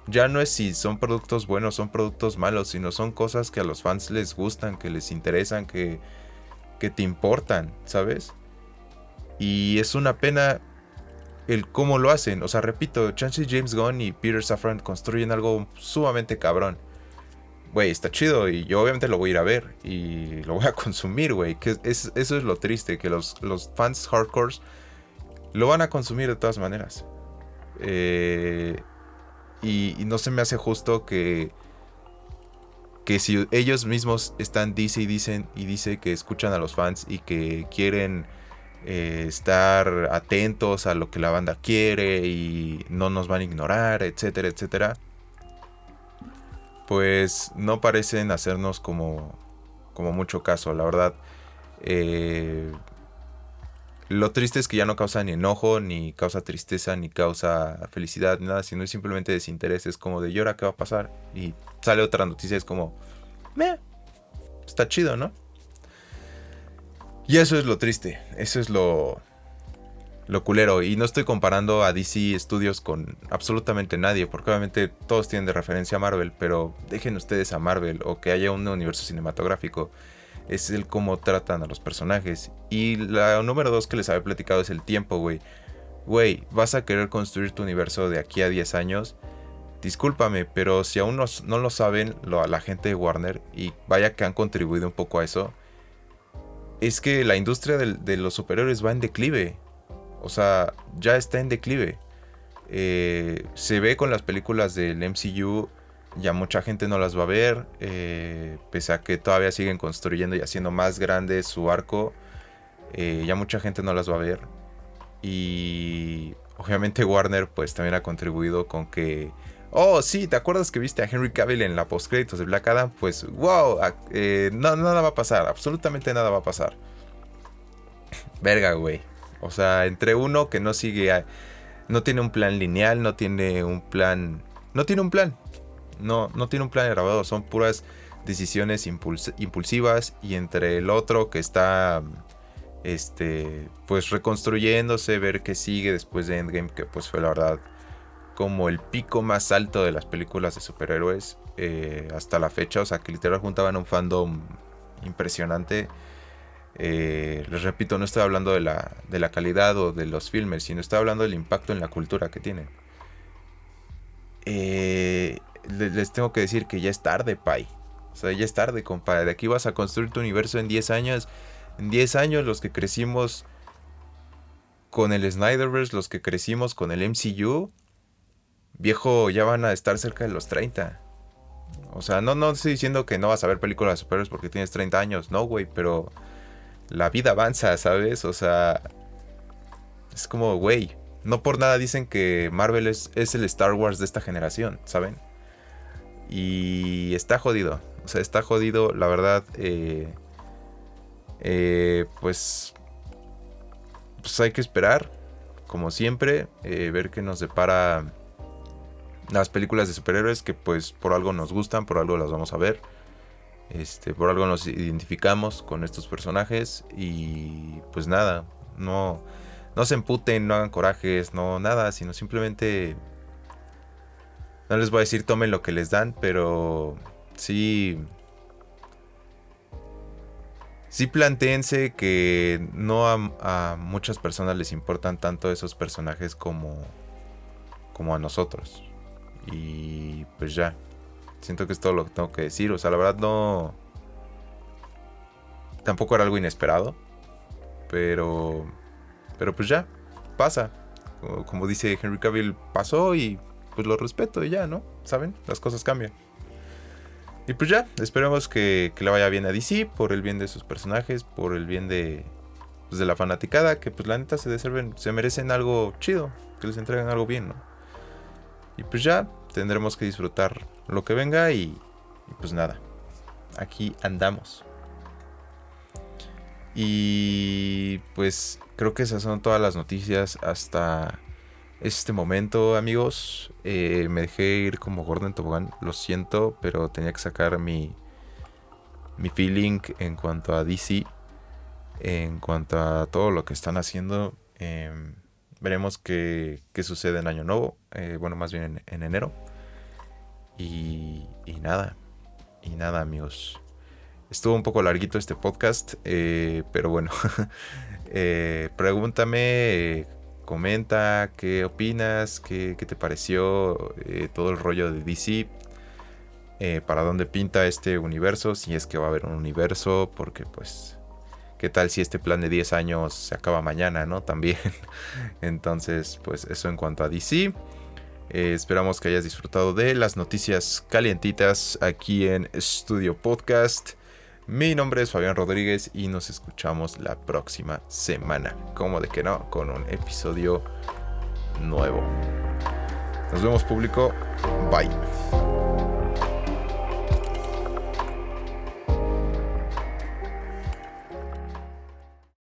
ya 0.08 0.28
no 0.28 0.40
es 0.40 0.50
si 0.50 0.74
son 0.74 0.98
productos 0.98 1.48
buenos, 1.48 1.76
son 1.76 1.90
productos 1.90 2.38
malos, 2.38 2.70
sino 2.70 2.92
son 2.92 3.12
cosas 3.12 3.52
que 3.52 3.60
a 3.60 3.64
los 3.64 3.82
fans 3.82 4.12
les 4.12 4.36
gustan, 4.36 4.78
que 4.78 4.90
les 4.90 5.12
interesan, 5.12 5.66
que, 5.66 6.00
que 6.80 6.90
te 6.90 7.04
importan, 7.04 7.74
¿sabes? 7.86 8.34
Y 9.40 9.80
es 9.80 9.96
una 9.96 10.18
pena 10.18 10.62
el 11.48 11.68
cómo 11.68 11.98
lo 11.98 12.12
hacen. 12.12 12.44
O 12.44 12.48
sea, 12.48 12.62
repito, 12.62 13.12
Chancey 13.12 13.46
James 13.50 13.76
Gunn 13.76 14.02
y 14.02 14.12
Peter 14.12 14.44
Safran 14.44 14.80
construyen 14.80 15.32
algo 15.32 15.68
sumamente 15.78 16.38
cabrón. 16.38 16.78
Güey, 17.74 17.90
está 17.90 18.12
chido 18.12 18.50
y 18.50 18.66
yo 18.66 18.82
obviamente 18.82 19.08
lo 19.08 19.18
voy 19.18 19.32
a 19.32 19.32
ir 19.32 19.38
a 19.38 19.44
ver 19.44 19.76
y 19.84 20.44
lo 20.44 20.56
voy 20.56 20.66
a 20.66 20.72
consumir, 20.74 21.34
güey. 21.34 21.58
Es, 21.84 22.12
eso 22.16 22.38
es 22.38 22.44
lo 22.44 22.56
triste, 22.58 22.98
que 22.98 23.10
los, 23.10 23.42
los 23.42 23.72
fans 23.76 24.08
hardcore 24.08 24.56
lo 25.54 25.68
van 25.68 25.82
a 25.82 25.90
consumir 25.90 26.28
de 26.28 26.36
todas 26.36 26.58
maneras. 26.58 27.06
Eh, 27.80 28.78
y, 29.62 29.96
y, 30.00 30.06
no 30.06 30.18
se 30.18 30.30
me 30.30 30.42
hace 30.42 30.58
justo 30.58 31.06
que 31.06 31.52
que 33.06 33.20
si 33.20 33.48
ellos 33.52 33.86
mismos 33.86 34.34
están 34.38 34.76
dice 34.76 35.02
y 35.02 35.06
dicen 35.06 35.48
y 35.56 35.66
dice 35.66 35.98
que 35.98 36.14
escuchan 36.14 36.54
a 36.54 36.58
los 36.58 36.76
fans 36.76 37.06
y 37.10 37.20
que 37.20 37.68
quieren 37.74 38.26
eh, 38.86 39.26
estar 39.28 40.10
atentos 40.12 40.88
a 40.88 40.94
lo 40.96 41.10
que 41.10 41.20
la 41.20 41.30
banda 41.30 41.58
quiere 41.62 42.26
y 42.26 42.86
no 42.90 43.10
nos 43.10 43.28
van 43.28 43.42
a 43.42 43.44
ignorar, 43.44 44.04
etcétera, 44.04 44.48
etcétera, 44.48 44.98
pues 46.88 47.52
no 47.56 47.82
parecen 47.82 48.32
hacernos 48.32 48.80
como, 48.80 49.38
como 49.94 50.12
mucho 50.12 50.44
caso, 50.44 50.74
la 50.74 50.84
verdad. 50.84 51.14
Eh, 51.82 52.72
lo 54.10 54.32
triste 54.32 54.60
es 54.60 54.68
que 54.68 54.78
ya 54.78 54.86
no 54.86 54.96
causa 54.96 55.24
ni 55.24 55.32
enojo, 55.32 55.80
ni 55.80 56.14
causa 56.14 56.42
tristeza, 56.42 56.96
ni 56.96 57.10
causa 57.10 57.88
felicidad, 57.92 58.40
nada, 58.40 58.64
sino 58.64 58.84
es 58.84 58.90
simplemente 58.90 59.32
desinterés. 59.32 59.86
Es 59.86 59.98
como 59.98 60.22
de, 60.22 60.30
¿y 60.30 60.38
ahora 60.40 60.56
qué 60.56 60.66
va 60.66 60.72
a 60.72 60.76
pasar? 60.76 61.10
Y 61.34 61.54
sale 61.82 62.02
otra 62.02 62.26
noticia, 62.26 62.58
es 62.58 62.66
como, 62.66 62.96
Meh, 63.56 63.80
está 64.66 64.88
chido, 64.88 65.16
¿no? 65.18 65.32
Y 67.28 67.38
eso 67.38 67.58
es 67.58 67.66
lo 67.66 67.78
triste, 67.78 68.20
eso 68.38 68.60
es 68.60 68.70
lo, 68.70 69.22
lo 70.28 70.44
culero. 70.44 70.84
Y 70.84 70.96
no 70.96 71.06
estoy 71.06 71.24
comparando 71.24 71.84
a 71.84 71.94
DC 71.94 72.38
Studios 72.40 72.82
con 72.82 73.18
absolutamente 73.30 73.98
nadie, 73.98 74.28
porque 74.28 74.52
obviamente 74.52 74.88
todos 74.88 75.28
tienen 75.28 75.46
de 75.46 75.54
referencia 75.54 75.96
a 75.96 76.00
Marvel, 76.00 76.32
pero 76.38 76.76
dejen 76.90 77.16
ustedes 77.16 77.54
a 77.54 77.60
Marvel 77.60 78.02
o 78.04 78.20
que 78.20 78.32
haya 78.32 78.52
un 78.52 78.68
universo 78.68 79.04
cinematográfico 79.04 79.92
es 80.50 80.70
el 80.70 80.88
cómo 80.88 81.18
tratan 81.18 81.64
a 81.64 81.68
los 81.68 81.80
personajes. 81.80 82.52
Y 82.70 82.98
la 82.98 83.42
número 83.44 83.72
dos 83.72 83.88
que 83.88 83.98
les 83.98 84.10
había 84.10 84.24
platicado 84.24 84.62
es 84.62 84.70
el 84.70 84.82
tiempo, 84.82 85.18
güey. 85.18 85.40
Güey, 86.06 86.44
vas 86.52 86.76
a 86.76 86.84
querer 86.84 87.10
construir 87.10 87.52
tu 87.52 87.64
universo 87.64 88.10
de 88.10 88.20
aquí 88.20 88.42
a 88.42 88.50
10 88.50 88.76
años. 88.76 89.16
Discúlpame, 89.82 90.46
pero 90.46 90.84
si 90.84 91.00
aún 91.00 91.16
no, 91.18 91.58
lo 91.58 91.70
saben 91.70 92.16
lo, 92.24 92.46
la 92.46 92.62
gente 92.62 92.90
de 92.90 92.96
Warner, 92.96 93.42
y 93.54 93.74
vaya 93.88 94.16
que 94.16 94.24
han 94.24 94.34
contribuido 94.34 94.88
un 94.88 94.94
poco 94.94 95.20
a 95.20 95.24
eso, 95.24 95.54
es 96.82 97.02
que 97.02 97.24
la 97.24 97.36
industria 97.36 97.78
de, 97.78 98.18
los 98.18 98.34
superhéroes 98.34 98.86
va 98.86 98.92
en 98.92 99.00
declive. 99.00 99.58
O 100.22 100.30
sea, 100.30 100.74
ya 101.00 101.16
está 101.16 101.40
en 101.40 101.50
declive. 101.50 101.98
Eh, 102.70 103.46
se 103.54 103.80
ve 103.80 103.98
con 103.98 104.10
las 104.10 104.22
películas 104.22 104.74
del 104.76 104.98
MCU 104.98 105.70
ya 106.18 106.34
mucha 106.34 106.62
gente 106.62 106.88
no 106.88 107.00
las 107.00 107.18
va 107.18 107.24
a 107.24 107.28
ver, 107.28 107.66
eh, 107.80 108.58
pese 108.72 108.94
a 108.94 109.02
que 109.02 109.18
todavía 109.18 109.52
siguen 109.52 109.78
construyendo 109.78 110.36
y 110.36 110.42
haciendo 110.42 110.72
más 110.72 111.00
grande 111.00 111.44
su 111.44 111.72
arco, 111.72 112.14
eh, 112.94 113.24
ya 113.26 113.36
mucha 113.36 113.60
gente 113.60 113.84
no 113.84 113.94
las 113.94 114.10
va 114.10 114.16
a 114.16 114.20
ver. 114.20 114.40
Y 115.22 116.36
obviamente 116.58 117.04
Warner 117.06 117.48
pues 117.48 117.74
también 117.74 117.96
ha 117.96 118.04
contribuido 118.04 118.68
con 118.68 118.86
que, 118.88 119.32
oh 119.74 120.02
sí, 120.02 120.28
¿te 120.28 120.36
acuerdas 120.36 120.72
que 120.72 120.80
viste 120.80 121.02
a 121.02 121.10
Henry 121.12 121.32
Cavill 121.32 121.62
en 121.62 121.76
la 121.76 121.88
postcréditos 121.88 122.40
de 122.40 122.46
Black 122.46 122.68
Adam? 122.68 122.92
Pues 123.00 123.26
wow, 123.30 123.80
eh, 124.12 124.50
nada 124.54 125.02
va 125.02 125.10
a 125.10 125.16
pasar, 125.16 125.48
absolutamente 125.48 126.14
nada 126.14 126.30
va 126.30 126.38
a 126.38 126.44
pasar. 126.44 126.76
Verga, 128.42 128.74
güey. 128.74 129.02
O 129.42 129.52
sea, 129.52 129.86
entre 129.86 130.16
uno 130.16 130.50
que 130.50 130.60
no 130.60 130.74
sigue, 130.74 131.26
no 131.88 132.04
tiene 132.04 132.22
un 132.22 132.30
plan 132.30 132.60
lineal, 132.60 133.02
no 133.02 133.16
tiene 133.16 133.64
un 133.64 133.82
plan, 133.82 134.42
no 134.74 134.86
tiene 134.86 135.02
un 135.02 135.10
plan 135.10 135.36
no, 136.00 136.30
no 136.36 136.50
tiene 136.50 136.64
un 136.64 136.70
plan 136.70 136.90
grabado, 136.90 137.24
son 137.24 137.44
puras 137.44 137.84
decisiones 138.26 138.88
impulsivas 138.88 140.16
y 140.22 140.36
entre 140.36 140.78
el 140.78 140.90
otro 140.90 141.30
que 141.30 141.40
está 141.40 142.02
este 142.84 143.68
pues 143.88 144.10
reconstruyéndose, 144.10 145.20
ver 145.20 145.42
qué 145.42 145.56
sigue 145.56 145.92
después 145.92 146.28
de 146.28 146.38
Endgame, 146.38 146.70
que 146.70 146.86
pues 146.86 147.10
fue 147.10 147.22
la 147.22 147.30
verdad 147.30 147.60
como 148.36 148.70
el 148.70 148.80
pico 148.80 149.22
más 149.22 149.52
alto 149.52 149.84
de 149.84 149.92
las 149.92 150.06
películas 150.06 150.56
de 150.56 150.62
superhéroes 150.62 151.38
eh, 151.58 152.08
hasta 152.16 152.40
la 152.40 152.50
fecha, 152.50 152.82
o 152.82 152.86
sea 152.86 153.00
que 153.00 153.12
literal 153.12 153.40
juntaban 153.40 153.76
un 153.76 153.86
fandom 153.86 154.42
impresionante. 155.04 155.88
Eh, 156.76 157.46
les 157.50 157.62
repito, 157.62 157.98
no 157.98 158.06
estoy 158.06 158.24
hablando 158.24 158.52
de 158.52 158.60
la, 158.60 158.92
de 159.10 159.20
la 159.20 159.30
calidad 159.30 159.78
o 159.78 159.92
de 159.92 160.06
los 160.06 160.32
filmes, 160.32 160.64
sino 160.64 160.82
estoy 160.82 161.00
hablando 161.00 161.24
del 161.24 161.34
impacto 161.34 161.74
en 161.74 161.80
la 161.80 161.88
cultura 161.88 162.30
que 162.30 162.40
tiene. 162.40 162.68
Eh, 164.46 165.40
les 165.70 166.12
tengo 166.12 166.34
que 166.34 166.42
decir 166.42 166.66
que 166.66 166.82
ya 166.82 166.90
es 166.90 167.02
tarde, 167.02 167.36
Pai. 167.36 167.68
O 168.12 168.16
sea, 168.16 168.32
ya 168.32 168.46
es 168.46 168.54
tarde, 168.54 168.84
compadre. 168.84 169.26
De 169.26 169.32
aquí 169.32 169.48
vas 169.48 169.66
a 169.66 169.74
construir 169.74 170.10
tu 170.10 170.20
universo 170.20 170.60
en 170.60 170.68
10 170.68 170.90
años. 170.92 171.28
En 171.78 171.90
10 171.90 172.16
años, 172.16 172.46
los 172.46 172.62
que 172.62 172.72
crecimos 172.72 173.46
con 174.90 175.14
el 175.14 175.30
Snyderverse, 175.32 175.96
los 175.96 176.10
que 176.10 176.22
crecimos 176.22 176.76
con 176.76 176.92
el 176.92 177.10
MCU, 177.10 177.72
viejo, 178.78 179.30
ya 179.30 179.44
van 179.44 179.66
a 179.66 179.74
estar 179.74 179.98
cerca 179.98 180.26
de 180.26 180.32
los 180.32 180.48
30. 180.48 181.00
O 181.94 182.02
sea, 182.02 182.22
no, 182.22 182.36
no 182.36 182.52
estoy 182.52 182.72
diciendo 182.72 183.06
que 183.06 183.18
no 183.18 183.30
vas 183.30 183.44
a 183.44 183.48
ver 183.48 183.60
películas 183.60 183.94
de 183.94 183.98
superhéroes 183.98 184.30
porque 184.30 184.50
tienes 184.50 184.72
30 184.72 185.00
años, 185.00 185.32
no, 185.32 185.44
güey, 185.44 185.66
pero 185.66 186.12
la 186.90 187.10
vida 187.10 187.32
avanza, 187.32 187.76
¿sabes? 187.78 188.26
O 188.26 188.34
sea, 188.34 188.82
es 190.14 190.28
como, 190.28 190.58
güey, 190.58 190.96
no 191.24 191.44
por 191.44 191.60
nada 191.60 191.78
dicen 191.78 192.06
que 192.06 192.50
Marvel 192.52 192.88
es, 192.88 193.12
es 193.16 193.36
el 193.36 193.44
Star 193.46 193.74
Wars 193.74 194.00
de 194.00 194.06
esta 194.06 194.22
generación, 194.22 194.80
¿saben? 194.86 195.18
Y 196.30 197.14
está 197.16 197.40
jodido. 197.40 197.80
O 198.06 198.08
sea, 198.08 198.22
está 198.22 198.42
jodido, 198.42 198.94
la 198.94 199.08
verdad. 199.08 199.44
Eh, 199.56 200.14
eh, 201.42 202.06
pues, 202.22 202.74
pues 204.22 204.40
hay 204.40 204.52
que 204.52 204.62
esperar, 204.62 205.12
como 205.68 205.92
siempre, 205.92 206.48
eh, 206.64 206.90
ver 206.92 207.10
qué 207.10 207.22
nos 207.22 207.40
depara 207.40 208.12
las 209.34 209.50
películas 209.50 209.88
de 209.88 209.94
superhéroes 209.94 210.44
que 210.44 210.54
pues 210.54 210.92
por 210.92 211.14
algo 211.14 211.34
nos 211.34 211.52
gustan, 211.54 211.86
por 211.86 211.98
algo 211.98 212.18
las 212.18 212.32
vamos 212.32 212.54
a 212.54 212.58
ver. 212.58 212.82
Este, 213.70 214.14
por 214.14 214.30
algo 214.30 214.46
nos 214.46 214.68
identificamos 214.68 215.64
con 215.64 215.84
estos 215.84 216.08
personajes 216.08 216.86
y 216.96 217.82
pues 217.92 218.08
nada, 218.08 218.46
no, 218.78 219.22
no 219.76 219.86
se 219.86 219.96
emputen, 219.96 220.48
no 220.48 220.56
hagan 220.56 220.70
corajes, 220.70 221.34
no 221.34 221.60
nada, 221.60 221.92
sino 221.92 222.14
simplemente 222.14 222.96
no 224.70 224.78
les 224.78 224.90
voy 224.90 225.00
a 225.00 225.02
decir 225.02 225.24
tomen 225.24 225.52
lo 225.52 225.62
que 225.62 225.72
les 225.72 225.90
dan, 225.90 226.16
pero 226.20 226.96
sí. 227.36 228.00
Sí 230.90 231.08
planteense 231.08 231.94
que 231.94 232.68
no 232.74 233.08
a, 233.08 233.76
muchas 233.80 234.20
personas 234.20 234.56
les 234.56 234.72
importan 234.72 235.18
tanto 235.18 235.52
esos 235.52 235.74
personajes 235.74 236.36
como, 236.36 236.78
como 237.94 238.14
a 238.14 238.20
nosotros. 238.20 238.84
Y 239.52 240.26
pues 240.40 240.56
ya. 240.56 240.76
Siento 241.42 241.68
que 241.68 241.74
es 241.74 241.80
todo 241.80 241.94
lo 241.94 242.06
que 242.06 242.12
tengo 242.12 242.32
que 242.32 242.44
decir. 242.44 242.72
O 242.72 242.78
sea, 242.78 242.92
la 242.92 242.98
verdad 242.98 243.16
no. 243.18 243.74
Tampoco 245.84 246.16
era 246.16 246.24
algo 246.24 246.38
inesperado. 246.38 246.96
Pero. 247.90 248.66
Pero 249.38 249.56
pues 249.56 249.68
ya. 249.68 249.86
Pasa. 250.38 250.72
Como, 251.46 251.68
dice 251.68 251.98
Henry 252.02 252.20
Cavill, 252.20 252.56
pasó 252.74 253.16
y 253.16 253.40
pues 253.76 253.88
lo 253.88 253.96
respeto 253.98 254.44
y 254.44 254.50
ya, 254.50 254.68
¿no? 254.68 254.84
¿Saben? 255.04 255.34
Las 255.48 255.60
cosas 255.60 255.84
cambian. 255.84 256.12
Y 257.48 257.54
pues 257.54 257.70
ya, 257.70 257.88
esperemos 258.02 258.48
que, 258.48 258.94
le 258.98 259.10
vaya 259.10 259.28
bien 259.30 259.46
a 259.46 259.52
DC 259.52 259.86
por 259.86 260.14
el 260.14 260.22
bien 260.22 260.40
de 260.40 260.48
sus 260.48 260.64
personajes, 260.64 261.24
por 261.24 261.56
el 261.56 261.66
bien 261.66 261.88
de, 261.88 262.26
pues 262.90 263.00
de 263.00 263.06
la 263.06 263.16
fanaticada, 263.16 263.80
que 263.80 263.92
pues 263.92 264.08
la 264.08 264.18
neta 264.18 264.38
se 264.38 264.50
deserven, 264.50 264.94
se 264.98 265.12
merecen 265.12 265.52
algo 265.52 265.94
chido, 266.00 266.32
que 266.62 266.68
les 266.68 266.78
entreguen 266.78 267.10
algo 267.10 267.26
bien, 267.26 267.50
¿no? 267.50 267.73
Y 268.78 268.84
pues 268.84 269.04
ya 269.04 269.30
tendremos 269.54 269.98
que 269.98 270.06
disfrutar 270.06 270.68
lo 270.88 271.04
que 271.04 271.14
venga 271.14 271.52
y, 271.52 271.78
y 272.28 272.34
pues 272.40 272.54
nada, 272.54 272.80
aquí 273.58 273.96
andamos. 274.02 274.64
Y 276.76 278.00
pues 278.16 278.60
creo 278.76 278.94
que 278.94 279.04
esas 279.04 279.24
son 279.24 279.42
todas 279.42 279.62
las 279.62 279.76
noticias 279.76 280.38
hasta 280.42 281.20
este 281.82 282.14
momento, 282.14 282.76
amigos. 282.78 283.54
Eh, 283.64 284.08
me 284.10 284.22
dejé 284.22 284.44
ir 284.44 284.80
como 284.80 285.04
Gordon 285.04 285.36
Tobogán, 285.36 285.72
lo 285.82 285.94
siento, 285.94 286.58
pero 286.62 286.90
tenía 286.90 287.14
que 287.14 287.20
sacar 287.20 287.60
mi, 287.60 287.96
mi 289.18 289.30
feeling 289.30 289.82
en 290.00 290.16
cuanto 290.16 290.56
a 290.56 290.64
DC, 290.64 291.06
en 292.00 292.40
cuanto 292.40 292.80
a 292.80 293.06
todo 293.08 293.30
lo 293.32 293.46
que 293.46 293.54
están 293.54 293.78
haciendo. 293.78 294.34
Em, 294.56 295.16
veremos 295.64 295.98
qué, 295.98 296.62
sucede 296.84 297.20
en 297.20 297.28
Año 297.28 297.44
Nuevo, 297.44 297.78
eh, 297.94 298.18
bueno, 298.20 298.36
más 298.36 298.52
bien 298.54 298.84
en, 298.86 299.04
enero. 299.04 299.32
Y, 300.60 301.26
y, 301.48 301.60
nada, 301.60 301.96
y 302.62 302.70
nada, 302.70 303.02
amigos. 303.02 303.60
Estuvo 304.30 304.54
un 304.54 304.62
poco 304.62 304.84
larguito 304.84 305.18
este 305.18 305.34
podcast, 305.34 305.96
eh, 306.04 306.62
pero 306.72 306.90
bueno, 306.90 307.10
pregúntame 308.78 310.06
comenta 310.46 311.32
qué 311.36 311.66
opinas, 311.66 312.40
qué, 312.40 312.76
te 312.76 312.96
pareció 312.96 313.96
eh, 314.06 314.30
todo 314.34 314.52
el 314.52 314.58
rollo 314.58 314.92
de 314.92 315.02
DC, 315.02 315.48
eh, 316.60 316.82
para 316.86 317.04
dónde 317.04 317.26
pinta 317.26 317.66
este 317.66 317.98
universo, 317.98 318.56
si 318.56 318.76
es 318.76 318.86
que 318.86 318.98
va 318.98 319.06
a 319.06 319.10
haber 319.10 319.26
un 319.26 319.34
universo, 319.34 320.12
porque 320.16 320.46
pues, 320.46 320.98
¿qué 321.64 321.70
tal 321.70 321.90
si 321.90 322.02
este 322.02 322.20
plan 322.20 322.42
de 322.42 322.50
10 322.50 322.74
años 322.74 323.14
se 323.14 323.36
acaba 323.36 323.62
mañana, 323.62 324.06
no? 324.06 324.22
También. 324.24 324.58
Entonces, 325.42 326.20
pues 326.22 326.44
eso 326.44 326.68
en 326.68 326.76
cuanto 326.76 327.06
a 327.06 327.10
DC. 327.10 327.54
Eh, 328.32 328.54
esperamos 328.54 329.00
que 329.00 329.08
hayas 329.08 329.24
disfrutado 329.24 329.74
de 329.74 329.96
las 329.96 330.18
noticias 330.18 330.86
calientitas 330.90 331.80
aquí 331.80 332.28
en 332.28 332.50
Studio 332.54 333.16
Podcast. 333.16 333.92
Mi 334.46 334.76
nombre 334.76 335.04
es 335.04 335.12
Fabián 335.12 335.38
Rodríguez 335.38 335.90
y 335.94 336.10
nos 336.10 336.30
escuchamos 336.30 337.00
la 337.00 337.16
próxima 337.16 337.80
semana. 337.88 338.58
Como 338.74 339.00
de 339.00 339.08
que 339.08 339.24
no, 339.24 339.50
con 339.50 339.70
un 339.70 339.90
episodio 339.90 340.66
nuevo. 341.62 342.04
Nos 343.32 343.42
vemos 343.42 343.64
público. 343.64 344.14
Bye. 344.70 345.73